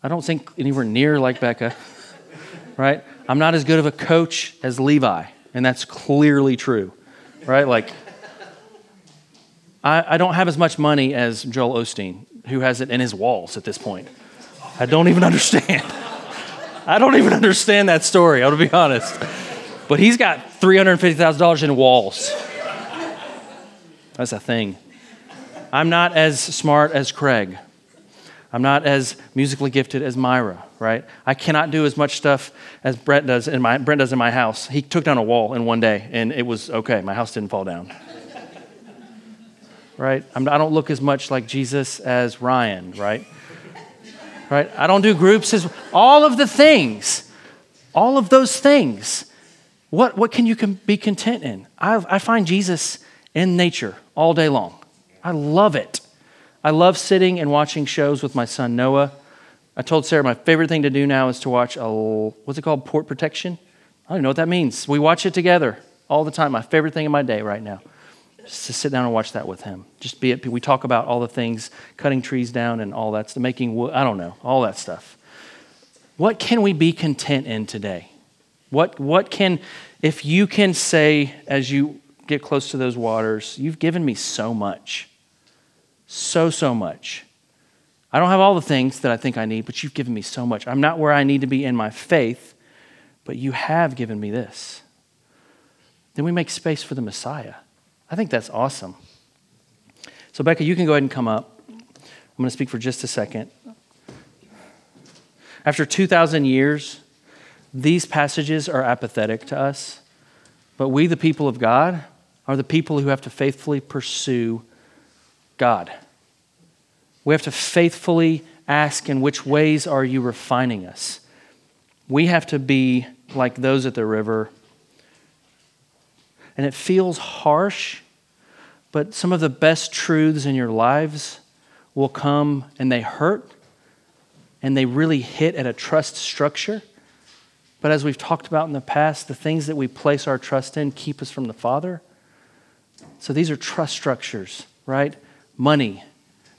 I 0.02 0.08
don't 0.08 0.22
sing 0.22 0.48
anywhere 0.58 0.86
near 0.86 1.20
like 1.20 1.42
Becca, 1.42 1.76
right? 2.80 3.04
I'm 3.28 3.40
not 3.40 3.56
as 3.56 3.66
good 3.66 3.78
of 3.78 3.86
a 3.86 3.92
coach 3.92 4.56
as 4.64 4.80
Levi, 4.80 5.26
and 5.54 5.66
that's 5.66 5.84
clearly 5.84 6.56
true, 6.56 6.94
right? 7.46 7.68
Like, 7.68 7.92
I, 9.84 10.16
I 10.16 10.18
don't 10.18 10.34
have 10.34 10.48
as 10.48 10.58
much 10.58 10.80
money 10.80 11.14
as 11.14 11.44
Joel 11.44 11.76
Osteen, 11.76 12.26
who 12.48 12.62
has 12.62 12.80
it 12.80 12.90
in 12.90 13.02
his 13.02 13.14
walls 13.14 13.58
at 13.58 13.66
this 13.66 13.78
point. 13.78 14.08
I 14.80 14.86
don't 14.86 15.10
even 15.10 15.26
understand. 15.26 15.84
I 16.88 17.00
don't 17.00 17.18
even 17.18 17.34
understand 17.34 17.90
that 17.90 18.06
story, 18.06 18.44
I'll 18.44 18.56
be 18.56 18.72
honest. 18.72 19.14
But 19.90 20.00
he's 20.00 20.16
got 20.16 20.40
$350,000 20.62 21.64
in 21.64 21.76
walls. 21.76 22.32
That's 24.14 24.32
a 24.32 24.40
thing. 24.40 24.78
I'm 25.74 25.90
not 25.90 26.16
as 26.16 26.40
smart 26.40 26.94
as 26.94 27.12
Craig. 27.12 27.58
I'm 28.54 28.62
not 28.62 28.86
as 28.86 29.18
musically 29.36 29.70
gifted 29.70 30.02
as 30.02 30.16
Myra, 30.16 30.64
right? 30.80 31.06
I 31.26 31.34
cannot 31.34 31.72
do 31.72 31.86
as 31.86 31.98
much 31.98 32.18
stuff 32.18 32.52
as 32.84 32.96
Brent 32.96 33.28
does 33.28 33.48
in 33.48 33.62
my, 33.62 33.78
Brent 33.78 34.00
does 34.00 34.14
in 34.14 34.20
my 34.20 34.32
house. 34.32 34.68
He 34.68 34.82
took 34.82 35.04
down 35.04 35.18
a 35.18 35.24
wall 35.24 35.54
in 35.54 35.66
one 35.66 35.80
day, 35.80 36.08
and 36.12 36.32
it 36.32 36.46
was 36.46 36.70
okay. 36.70 37.02
My 37.02 37.14
house 37.14 37.34
didn't 37.34 37.50
fall 37.50 37.66
down. 37.66 37.94
right? 39.98 40.24
I'm, 40.34 40.48
I 40.48 40.54
do 40.54 40.60
not 40.60 40.72
look 40.72 40.90
as 40.90 41.02
much 41.02 41.30
like 41.30 41.48
Jesus 41.48 42.00
as 42.00 42.42
Ryan, 42.42 42.94
right? 42.94 43.26
Right? 44.50 44.72
I 44.78 44.88
don't 44.88 45.02
do 45.02 45.14
groups 45.14 45.54
as 45.54 45.72
all 45.94 46.26
of 46.26 46.38
the 46.38 46.48
things, 46.48 47.30
all 47.94 48.18
of 48.18 48.30
those 48.30 48.60
things. 48.60 49.26
What, 49.90 50.18
what 50.18 50.32
can 50.32 50.46
you 50.46 50.56
be 50.56 50.98
content 50.98 51.44
in? 51.44 51.68
I, 51.78 52.04
I 52.08 52.20
find 52.20 52.48
Jesus 52.48 53.00
in 53.34 53.58
nature 53.58 53.96
all 54.16 54.34
day 54.34 54.50
long. 54.50 54.80
I 55.24 55.32
love 55.32 55.76
it. 55.76 56.00
I 56.64 56.72
love 56.72 56.98
sitting 56.98 57.40
and 57.40 57.52
watching 57.52 57.86
shows 57.86 58.24
with 58.24 58.36
my 58.36 58.46
son 58.46 58.76
Noah. 58.76 59.12
I 59.80 59.82
told 59.82 60.06
Sarah 60.06 60.26
my 60.26 60.34
favorite 60.34 60.68
thing 60.68 60.82
to 60.82 60.90
do 60.90 61.08
now 61.08 61.30
is 61.30 61.40
to 61.40 61.50
watch 61.50 61.78
a 61.78 61.88
what's 61.88 62.60
it 62.60 62.64
called 62.64 62.84
port 62.84 63.08
protection. 63.08 63.58
I 64.10 64.14
don't 64.14 64.24
know 64.24 64.28
what 64.28 64.36
that 64.36 64.50
means. 64.50 64.90
We 64.90 65.00
watch 65.00 65.26
it 65.26 65.34
together 65.34 65.80
all 66.10 66.26
the 66.26 66.32
time. 66.32 66.52
My 66.52 66.62
favorite 66.62 66.94
thing 66.94 67.06
in 67.06 67.14
my 67.14 67.22
day 67.22 67.42
right 67.42 67.64
now, 67.64 67.82
just 68.44 68.66
to 68.66 68.74
sit 68.74 68.92
down 68.92 69.06
and 69.06 69.14
watch 69.14 69.32
that 69.32 69.48
with 69.48 69.62
him. 69.62 69.86
Just 70.02 70.20
be 70.20 70.32
it. 70.32 70.46
We 70.46 70.60
talk 70.60 70.84
about 70.84 71.06
all 71.06 71.22
the 71.22 71.30
things, 71.30 71.72
cutting 71.96 72.22
trees 72.22 72.52
down 72.52 72.82
and 72.82 72.94
all 72.94 73.14
that, 73.14 73.34
making 73.38 73.74
wood. 73.74 73.94
I 73.94 74.04
don't 74.04 74.18
know 74.18 74.36
all 74.44 74.64
that 74.64 74.78
stuff. 74.78 75.18
What 76.18 76.40
can 76.40 76.62
we 76.62 76.74
be 76.74 76.92
content 76.92 77.48
in 77.48 77.66
today? 77.66 78.12
What 78.72 79.00
what 79.00 79.32
can, 79.32 79.62
if 80.02 80.26
you 80.26 80.46
can 80.46 80.74
say 80.74 81.34
as 81.48 81.72
you 81.72 82.02
get 82.28 82.42
close 82.42 82.72
to 82.72 82.78
those 82.78 82.98
waters. 82.98 83.58
You've 83.58 83.80
given 83.80 84.04
me 84.04 84.14
so 84.14 84.54
much. 84.54 85.10
So, 86.06 86.50
so 86.50 86.76
much. 86.76 87.24
I 88.12 88.20
don't 88.20 88.30
have 88.30 88.40
all 88.40 88.56
the 88.56 88.62
things 88.62 89.02
that 89.02 89.12
I 89.12 89.18
think 89.18 89.38
I 89.38 89.46
need, 89.46 89.66
but 89.66 89.84
you've 89.84 89.94
given 89.94 90.14
me 90.14 90.22
so 90.22 90.46
much. 90.46 90.68
I'm 90.68 90.82
not 90.82 90.98
where 90.98 91.14
I 91.14 91.24
need 91.24 91.42
to 91.42 91.48
be 91.48 91.64
in 91.64 91.76
my 91.76 91.90
faith, 91.90 92.56
but 93.24 93.36
you 93.36 93.52
have 93.52 93.96
given 93.96 94.20
me 94.20 94.32
this. 94.32 94.82
Then 96.16 96.26
we 96.26 96.32
make 96.32 96.50
space 96.50 96.82
for 96.82 96.96
the 96.96 97.02
Messiah. 97.02 97.56
I 98.10 98.16
think 98.16 98.32
that's 98.32 98.50
awesome. 98.50 98.96
So, 100.32 100.44
Becca, 100.44 100.64
you 100.64 100.76
can 100.76 100.86
go 100.86 100.94
ahead 100.94 101.04
and 101.04 101.12
come 101.12 101.28
up. 101.28 101.62
I'm 101.70 101.78
going 102.38 102.48
to 102.48 102.52
speak 102.52 102.70
for 102.70 102.80
just 102.80 103.04
a 103.04 103.08
second. 103.08 103.52
After 105.66 105.86
2,000 105.86 106.46
years, 106.46 107.02
these 107.74 108.06
passages 108.06 108.68
are 108.68 108.82
apathetic 108.82 109.46
to 109.48 109.60
us, 109.60 110.00
but 110.78 110.90
we, 110.90 111.06
the 111.06 111.18
people 111.18 111.48
of 111.48 111.60
God, 111.60 112.04
are 112.48 112.56
the 112.56 112.64
people 112.64 113.00
who 113.00 113.10
have 113.10 113.22
to 113.22 113.30
faithfully 113.30 113.80
pursue 113.80 114.64
God. 115.58 115.92
We 117.24 117.34
have 117.34 117.42
to 117.44 117.52
faithfully 117.52 118.44
ask, 118.68 119.10
in 119.10 119.22
which 119.22 119.46
ways 119.46 119.88
are 119.88 120.06
you 120.06 120.22
refining 120.22 120.86
us? 120.86 121.20
We 122.08 122.28
have 122.28 122.46
to 122.48 122.60
be 122.60 123.08
like 123.36 123.56
those 123.56 123.86
at 123.86 123.96
the 123.96 124.06
river. 124.06 124.50
And 126.58 126.66
it 126.66 126.74
feels 126.74 127.18
harsh, 127.18 128.02
but 128.92 129.14
some 129.14 129.32
of 129.32 129.40
the 129.40 129.50
best 129.50 129.92
truths 129.92 130.46
in 130.46 130.56
your 130.56 130.70
lives 130.70 131.40
will 131.96 132.10
come 132.10 132.66
and 132.78 132.92
they 132.92 133.02
hurt 133.02 133.52
and 134.62 134.76
they 134.76 134.86
really 134.86 135.22
hit 135.22 135.56
at 135.56 135.66
a 135.66 135.74
trust 135.74 136.16
structure. 136.16 136.82
But 137.82 137.92
as 137.92 138.04
we've 138.04 138.18
talked 138.18 138.48
about 138.48 138.68
in 138.68 138.74
the 138.74 138.82
past, 138.82 139.28
the 139.28 139.36
things 139.36 139.68
that 139.68 139.78
we 139.78 139.88
place 139.88 140.28
our 140.28 140.38
trust 140.38 140.76
in 140.76 140.92
keep 140.92 141.22
us 141.22 141.32
from 141.32 141.46
the 141.46 141.54
Father. 141.54 142.02
So 143.20 143.32
these 143.32 143.50
are 143.50 143.56
trust 143.56 143.94
structures, 143.94 144.66
right? 144.86 145.16
Money. 145.58 146.04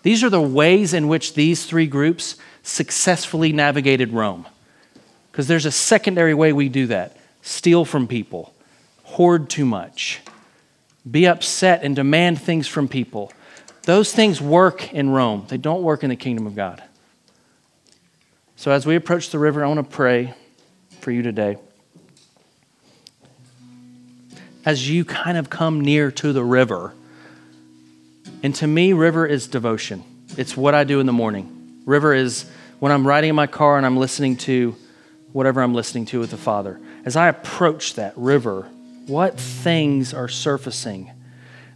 These 0.02 0.24
are 0.24 0.30
the 0.30 0.40
ways 0.40 0.94
in 0.94 1.08
which 1.08 1.34
these 1.34 1.66
three 1.66 1.86
groups 1.86 2.36
successfully 2.62 3.52
navigated 3.52 4.12
Rome. 4.12 4.46
Because 5.30 5.46
there's 5.46 5.66
a 5.66 5.72
secondary 5.72 6.34
way 6.34 6.52
we 6.52 6.68
do 6.68 6.86
that 6.88 7.16
steal 7.42 7.84
from 7.84 8.06
people, 8.06 8.54
hoard 9.04 9.48
too 9.48 9.64
much, 9.64 10.20
be 11.10 11.26
upset 11.26 11.82
and 11.82 11.96
demand 11.96 12.40
things 12.40 12.68
from 12.68 12.86
people, 12.86 13.32
Those 13.84 14.12
things 14.12 14.40
work 14.40 14.92
in 14.92 15.10
Rome, 15.10 15.46
they 15.48 15.56
don't 15.56 15.82
work 15.82 16.02
in 16.02 16.10
the 16.10 16.16
kingdom 16.16 16.46
of 16.46 16.54
God. 16.54 16.82
So, 18.56 18.70
as 18.70 18.84
we 18.84 18.94
approach 18.94 19.30
the 19.30 19.38
river, 19.38 19.64
I 19.64 19.68
want 19.68 19.90
to 19.90 19.96
pray 19.96 20.34
for 21.00 21.10
you 21.10 21.22
today. 21.22 21.56
As 24.66 24.90
you 24.90 25.06
kind 25.06 25.38
of 25.38 25.48
come 25.48 25.80
near 25.80 26.10
to 26.12 26.34
the 26.34 26.44
river, 26.44 26.92
and 28.42 28.54
to 28.56 28.66
me, 28.66 28.92
river 28.92 29.26
is 29.26 29.46
devotion. 29.46 30.04
It's 30.36 30.56
what 30.56 30.74
I 30.74 30.84
do 30.84 31.00
in 31.00 31.06
the 31.06 31.12
morning. 31.12 31.82
River 31.84 32.14
is 32.14 32.50
when 32.78 32.92
I'm 32.92 33.06
riding 33.06 33.30
in 33.30 33.36
my 33.36 33.46
car 33.46 33.76
and 33.76 33.84
I'm 33.84 33.96
listening 33.96 34.36
to 34.38 34.76
whatever 35.32 35.62
I'm 35.62 35.74
listening 35.74 36.06
to 36.06 36.20
with 36.20 36.30
the 36.30 36.36
Father. 36.36 36.80
As 37.04 37.16
I 37.16 37.28
approach 37.28 37.94
that 37.94 38.14
river, 38.16 38.68
what 39.06 39.38
things 39.38 40.14
are 40.14 40.28
surfacing 40.28 41.10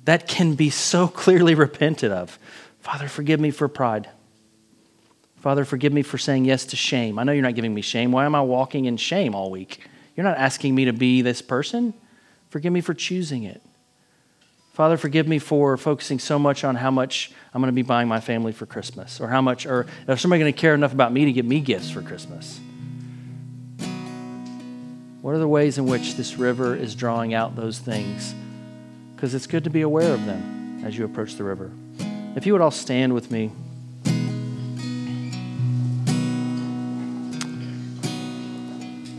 that 0.05 0.29
can 0.29 0.55
be 0.55 0.71
so 0.71 1.09
clearly 1.09 1.55
repented 1.55 2.13
of? 2.13 2.39
Father, 2.81 3.09
forgive 3.09 3.41
me 3.41 3.51
for 3.51 3.69
pride. 3.69 4.09
Father, 5.37 5.65
forgive 5.65 5.93
me 5.93 6.03
for 6.03 6.17
saying 6.17 6.47
yes 6.47 6.65
to 6.67 6.77
shame. 6.77 7.19
I 7.19 7.25
know 7.25 7.33
you're 7.33 7.43
not 7.43 7.55
giving 7.55 7.75
me 7.75 7.83
shame. 7.83 8.13
Why 8.13 8.25
am 8.25 8.35
I 8.35 8.41
walking 8.41 8.87
in 8.87 8.97
shame 8.97 9.35
all 9.35 9.51
week? 9.51 9.81
You're 10.17 10.25
not 10.25 10.39
asking 10.39 10.75
me 10.75 10.87
to 10.87 10.93
be 10.93 11.21
this 11.21 11.43
person. 11.43 11.93
Forgive 12.49 12.73
me 12.73 12.81
for 12.81 12.95
choosing 12.95 13.43
it. 13.43 13.61
Father, 14.75 14.97
forgive 14.97 15.29
me 15.29 15.39
for 15.39 15.77
focusing 15.77 16.19
so 16.19 16.37
much 16.37 16.65
on 16.65 16.75
how 16.75 16.91
much 16.91 17.31
I'm 17.55 17.63
going 17.63 17.73
to 17.73 17.73
be 17.73 17.83
buying 17.83 18.09
my 18.09 18.19
family 18.19 18.51
for 18.51 18.67
Christmas, 18.67 19.21
or 19.21 19.29
how 19.29 19.41
much, 19.41 19.67
or 19.67 19.87
if 20.09 20.19
somebody 20.19 20.41
going 20.41 20.53
to 20.53 20.61
care 20.61 20.75
enough 20.75 20.93
about 20.93 21.13
me 21.13 21.27
to 21.27 21.33
get 21.33 21.45
me 21.45 21.61
gifts 21.61 21.91
for 21.91 22.03
Christmas. 22.03 22.59
What 25.23 25.33
are 25.33 25.39
the 25.39 25.47
ways 25.47 25.79
in 25.79 25.87
which 25.87 26.17
this 26.17 26.37
river 26.39 26.75
is 26.75 26.97
drawing 26.97 27.35
out 27.35 27.55
those 27.55 27.79
things? 27.79 28.35
Because 29.15 29.33
it's 29.33 29.47
good 29.47 29.63
to 29.63 29.71
be 29.71 29.83
aware 29.83 30.13
of 30.13 30.27
them 30.27 30.83
as 30.85 30.99
you 30.99 31.05
approach 31.05 31.37
the 31.37 31.45
river. 31.45 31.71
If 32.35 32.45
you 32.45 32.53
would 32.53 32.61
all 32.61 32.73
stand 32.73 33.15
with 33.15 33.31
me. 33.31 33.53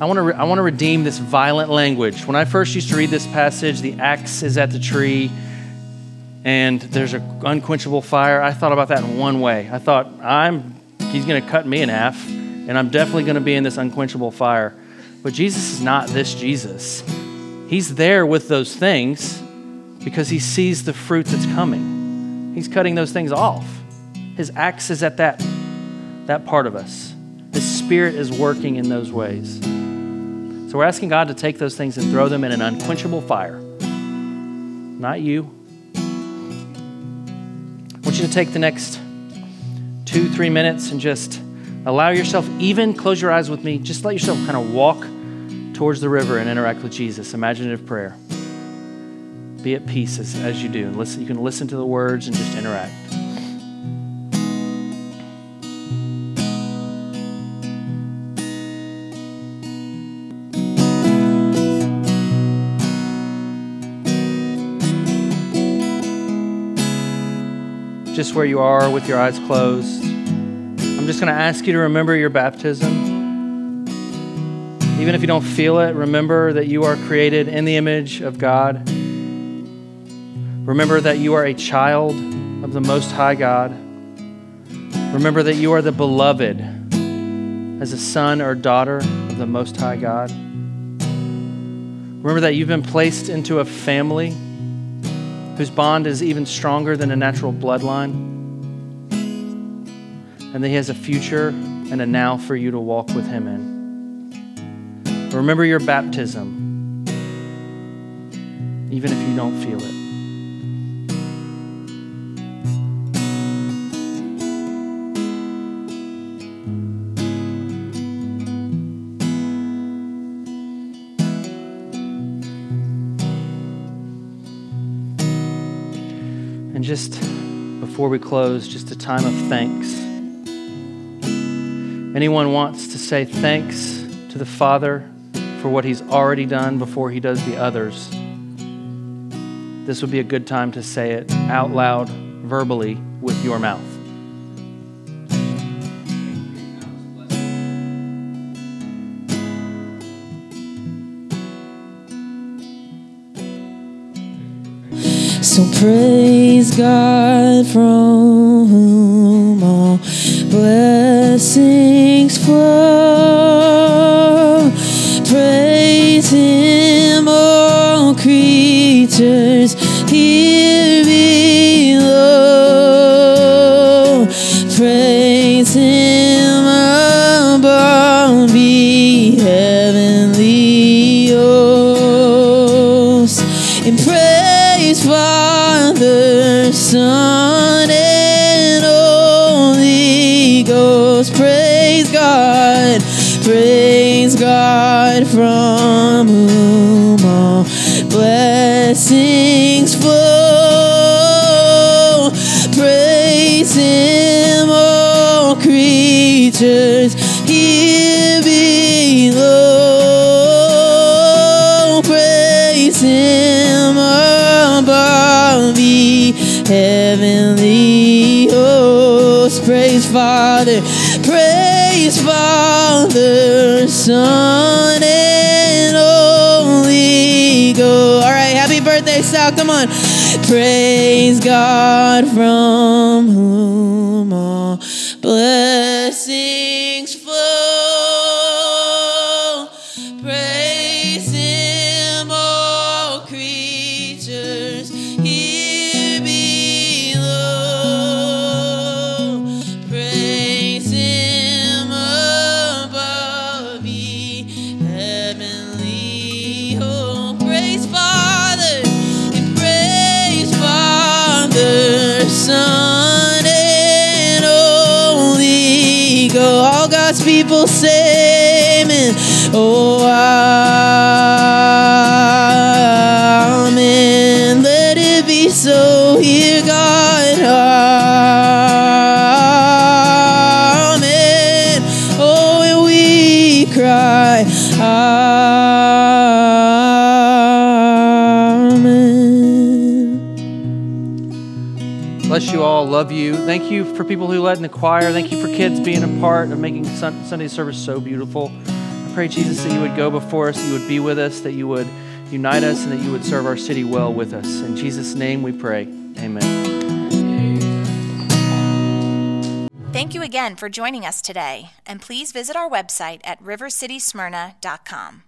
I 0.02 0.06
want 0.06 0.18
to 0.18 0.22
re- 0.22 0.34
I 0.34 0.44
want 0.44 0.58
to 0.58 0.64
redeem 0.64 1.06
this 1.06 1.18
violent 1.18 1.70
language. 1.70 2.26
When 2.28 2.36
I 2.36 2.44
first 2.44 2.76
used 2.76 2.90
to 2.90 2.98
read 2.98 3.10
this 3.10 3.26
passage, 3.28 3.80
the 3.80 3.94
axe 3.94 4.44
is 4.44 4.58
at 4.58 4.72
the 4.72 4.80
tree 4.80 5.32
and 6.46 6.80
there's 6.80 7.14
an 7.14 7.42
unquenchable 7.44 8.04
fire. 8.04 8.42
I 8.42 8.54
thought 8.54 8.72
about 8.72 8.90
that 8.90 9.04
in 9.04 9.18
one 9.18 9.42
way. 9.42 9.68
I 9.70 9.80
thought 9.80 10.06
I'm 10.22 10.76
he's 11.12 11.26
going 11.26 11.44
to 11.44 11.50
cut 11.50 11.66
me 11.66 11.82
in 11.82 11.90
half 11.90 12.30
and 12.30 12.78
I'm 12.78 12.90
definitely 12.90 13.24
going 13.24 13.36
to 13.36 13.42
be 13.42 13.56
in 13.56 13.64
this 13.64 13.78
unquenchable 13.78 14.32
fire. 14.32 14.74
But 15.24 15.34
Jesus 15.34 15.74
is 15.74 15.82
not 15.82 16.08
this 16.10 16.36
Jesus. 16.36 17.04
He's 17.68 17.96
there 17.96 18.28
with 18.28 18.48
those 18.48 18.76
things 18.76 19.42
because 20.04 20.30
he 20.30 20.38
sees 20.38 20.86
the 20.86 20.94
fruit 20.94 21.26
that's 21.26 21.48
coming. 21.48 22.54
He's 22.54 22.68
cutting 22.68 22.94
those 22.94 23.12
things 23.12 23.32
off. 23.32 23.66
His 24.38 24.52
axe 24.56 24.92
is 24.92 25.02
at 25.02 25.18
that 25.18 25.44
that 26.28 26.46
part 26.46 26.68
of 26.68 26.76
us. 26.76 27.14
His 27.54 27.64
spirit 27.80 28.16
is 28.16 28.32
working 28.32 28.76
in 28.76 28.90
those 28.90 29.12
ways. 29.12 29.60
So 30.72 30.78
we're 30.78 30.86
asking 30.86 31.10
God 31.10 31.28
to 31.30 31.34
take 31.34 31.58
those 31.58 31.76
things 31.76 31.98
and 31.98 32.12
throw 32.12 32.30
them 32.30 32.44
in 32.44 32.52
an 32.52 32.62
unquenchable 32.62 33.22
fire. 33.22 33.60
Not 33.60 35.22
you. 35.22 35.65
You 38.26 38.32
to 38.32 38.34
take 38.34 38.54
the 38.54 38.60
next 38.60 39.00
two, 40.06 40.28
three 40.30 40.50
minutes 40.50 40.90
and 40.90 41.00
just 41.00 41.40
allow 41.86 42.10
yourself, 42.10 42.50
even 42.58 42.96
close 42.96 43.22
your 43.22 43.32
eyes 43.32 43.52
with 43.52 43.64
me, 43.64 43.78
just 43.78 44.04
let 44.04 44.14
yourself 44.14 44.40
kind 44.48 44.58
of 44.58 44.74
walk 44.74 45.06
towards 45.76 46.02
the 46.02 46.10
river 46.10 46.40
and 46.40 46.50
interact 46.50 46.82
with 46.82 46.92
Jesus. 46.92 47.36
Imaginative 47.36 47.86
prayer. 47.86 48.18
Be 49.62 49.76
at 49.76 49.86
peace 49.86 50.18
as, 50.18 50.36
as 50.40 50.64
you 50.64 50.70
do. 50.70 50.88
And 50.88 50.98
listen, 50.98 51.22
you 51.22 51.28
can 51.28 51.38
listen 51.38 51.68
to 51.68 51.78
the 51.78 51.86
words 51.86 52.26
and 52.26 52.36
just 52.36 52.58
interact. 52.58 53.05
Just 68.26 68.36
where 68.36 68.44
you 68.44 68.58
are 68.58 68.90
with 68.90 69.08
your 69.08 69.20
eyes 69.20 69.38
closed. 69.38 70.04
I'm 70.04 71.06
just 71.06 71.20
going 71.20 71.32
to 71.32 71.40
ask 71.40 71.68
you 71.68 71.74
to 71.74 71.80
remember 71.82 72.16
your 72.16 72.32
baptism. 72.32 73.86
Even 75.00 75.14
if 75.14 75.22
you 75.22 75.28
don't 75.28 75.44
feel 75.44 75.78
it, 75.78 75.94
remember 75.94 76.54
that 76.54 76.66
you 76.66 76.86
are 76.86 76.96
created 76.96 77.48
in 77.48 77.66
the 77.66 77.76
image 77.76 78.22
of 78.22 78.40
God. 78.40 78.90
Remember 80.68 81.00
that 81.00 81.20
you 81.20 81.36
are 81.36 81.46
a 81.46 81.54
child 81.54 82.16
of 82.64 82.74
the 82.74 82.82
Most 82.82 83.12
High 83.12 83.36
God. 83.36 83.70
Remember 85.14 85.44
that 85.44 85.54
you 85.54 85.74
are 85.74 85.84
the 85.84 85.92
beloved 85.92 86.60
as 87.80 87.94
a 87.94 87.98
son 88.00 88.42
or 88.42 88.56
daughter 88.56 88.98
of 88.98 89.38
the 89.38 89.46
Most 89.46 89.78
High 89.78 89.98
God. 89.98 90.32
Remember 90.32 92.40
that 92.40 92.56
you've 92.56 92.70
been 92.70 92.82
placed 92.82 93.30
into 93.30 93.60
a 93.60 93.66
family 93.66 94.36
whose 95.58 95.70
bond 95.70 96.08
is 96.08 96.22
even 96.22 96.46
stronger 96.46 96.98
than 96.98 97.12
a 97.12 97.16
natural 97.16 97.54
bloodline. 97.54 98.34
And 100.54 100.64
that 100.64 100.68
He 100.68 100.76
has 100.76 100.90
a 100.90 100.94
future 100.94 101.50
and 101.50 102.02
a 102.02 102.06
now 102.06 102.38
for 102.38 102.56
you 102.56 102.72
to 102.72 102.80
walk 102.80 103.08
with 103.10 103.28
Him 103.28 103.48
in. 103.48 105.30
Remember 105.32 105.66
your 105.66 105.82
baptism, 105.82 107.04
even 108.90 109.12
if 109.12 109.28
you 109.28 109.36
don't 109.36 109.62
feel 109.62 109.82
it. 109.82 110.05
Just 126.96 127.20
before 127.82 128.08
we 128.08 128.18
close, 128.18 128.70
just 128.70 128.90
a 128.90 128.98
time 128.98 129.26
of 129.26 129.34
thanks. 129.50 129.94
Anyone 132.16 132.54
wants 132.54 132.88
to 132.94 132.98
say 132.98 133.26
thanks 133.26 134.02
to 134.30 134.38
the 134.38 134.46
Father 134.46 135.06
for 135.60 135.68
what 135.68 135.84
He's 135.84 136.02
already 136.04 136.46
done 136.46 136.80
before 136.80 137.12
He 137.12 137.20
does 137.20 137.46
the 137.46 137.58
others? 137.58 138.10
This 139.86 140.02
would 140.02 140.12
be 140.12 140.22
a 140.22 140.24
good 140.24 140.48
time 140.48 140.72
to 140.72 140.82
say 140.82 141.12
it 141.12 141.30
out 141.50 141.72
loud, 141.72 142.08
verbally, 142.08 142.96
with 143.20 143.44
your 143.44 143.60
mouth. 143.60 143.95
So 155.56 155.64
praise 155.80 156.76
God 156.76 157.64
from 157.68 158.68
whom 158.68 159.64
all 159.64 159.98
blessings 160.50 162.38
flow. 162.44 164.70
Praise 165.26 166.30
Him, 166.30 167.30
all 167.30 168.14
creatures 168.16 169.76
here 170.10 171.06
below. 171.06 172.06
Praise 174.76 175.74
Him 175.74 176.66
above, 177.56 178.52
be 178.52 179.40
heavenly 179.40 181.28
hosts. 181.28 183.40
And 183.88 183.98
praise 183.98 184.15
Son, 186.96 187.90
and 187.92 188.86
Holy 188.86 190.64
Ghost. 190.64 191.36
Praise 191.36 192.10
God, 192.10 193.02
praise 193.44 194.40
God 194.40 195.28
from 195.28 195.75
Father, 220.26 220.82
praise 221.22 222.20
Father, 222.20 223.88
Son, 223.88 225.04
and 225.04 225.96
Holy 225.96 227.74
Ghost. 227.74 228.26
All 228.26 228.32
right, 228.32 228.56
happy 228.56 228.80
birthday, 228.80 229.22
Sal. 229.22 229.52
Come 229.52 229.70
on. 229.70 229.88
Praise 230.48 231.40
God 231.40 232.28
from 232.30 233.28
whom 233.30 233.65
people 267.36 267.68
say. 267.68 268.86
Oh, 269.54 270.08
amen. 270.08 270.85
Love 292.96 293.12
you. 293.12 293.36
Thank 293.36 293.70
you 293.70 293.84
for 293.94 294.06
people 294.06 294.32
who 294.32 294.40
led 294.40 294.56
in 294.56 294.64
the 294.64 294.70
choir. 294.70 295.12
Thank 295.12 295.30
you 295.30 295.42
for 295.42 295.50
kids 295.50 295.82
being 295.82 296.02
a 296.02 296.22
part 296.22 296.50
of 296.54 296.60
making 296.60 296.86
Sunday 296.86 297.50
service 297.50 297.78
so 297.78 298.00
beautiful. 298.00 298.54
I 298.66 299.12
pray, 299.14 299.28
Jesus, 299.28 299.62
that 299.66 299.74
you 299.74 299.82
would 299.82 299.98
go 299.98 300.10
before 300.10 300.48
us, 300.48 300.66
you 300.66 300.72
would 300.72 300.88
be 300.88 301.02
with 301.02 301.20
us, 301.20 301.42
that 301.42 301.52
you 301.52 301.68
would 301.68 301.90
unite 302.32 302.64
us, 302.64 302.86
and 302.86 302.94
that 302.94 303.04
you 303.04 303.12
would 303.12 303.26
serve 303.26 303.48
our 303.48 303.58
city 303.58 303.84
well 303.84 304.14
with 304.14 304.32
us. 304.34 304.62
In 304.62 304.78
Jesus' 304.78 305.14
name 305.14 305.44
we 305.44 305.52
pray. 305.52 305.82
Amen. 306.20 306.40
Thank 309.92 310.14
you 310.14 310.22
again 310.22 310.56
for 310.56 310.70
joining 310.70 311.06
us 311.06 311.22
today, 311.22 311.72
and 311.86 312.02
please 312.02 312.32
visit 312.32 312.56
our 312.56 312.70
website 312.70 313.20
at 313.26 313.44
rivercitysmyrna.com. 313.44 315.24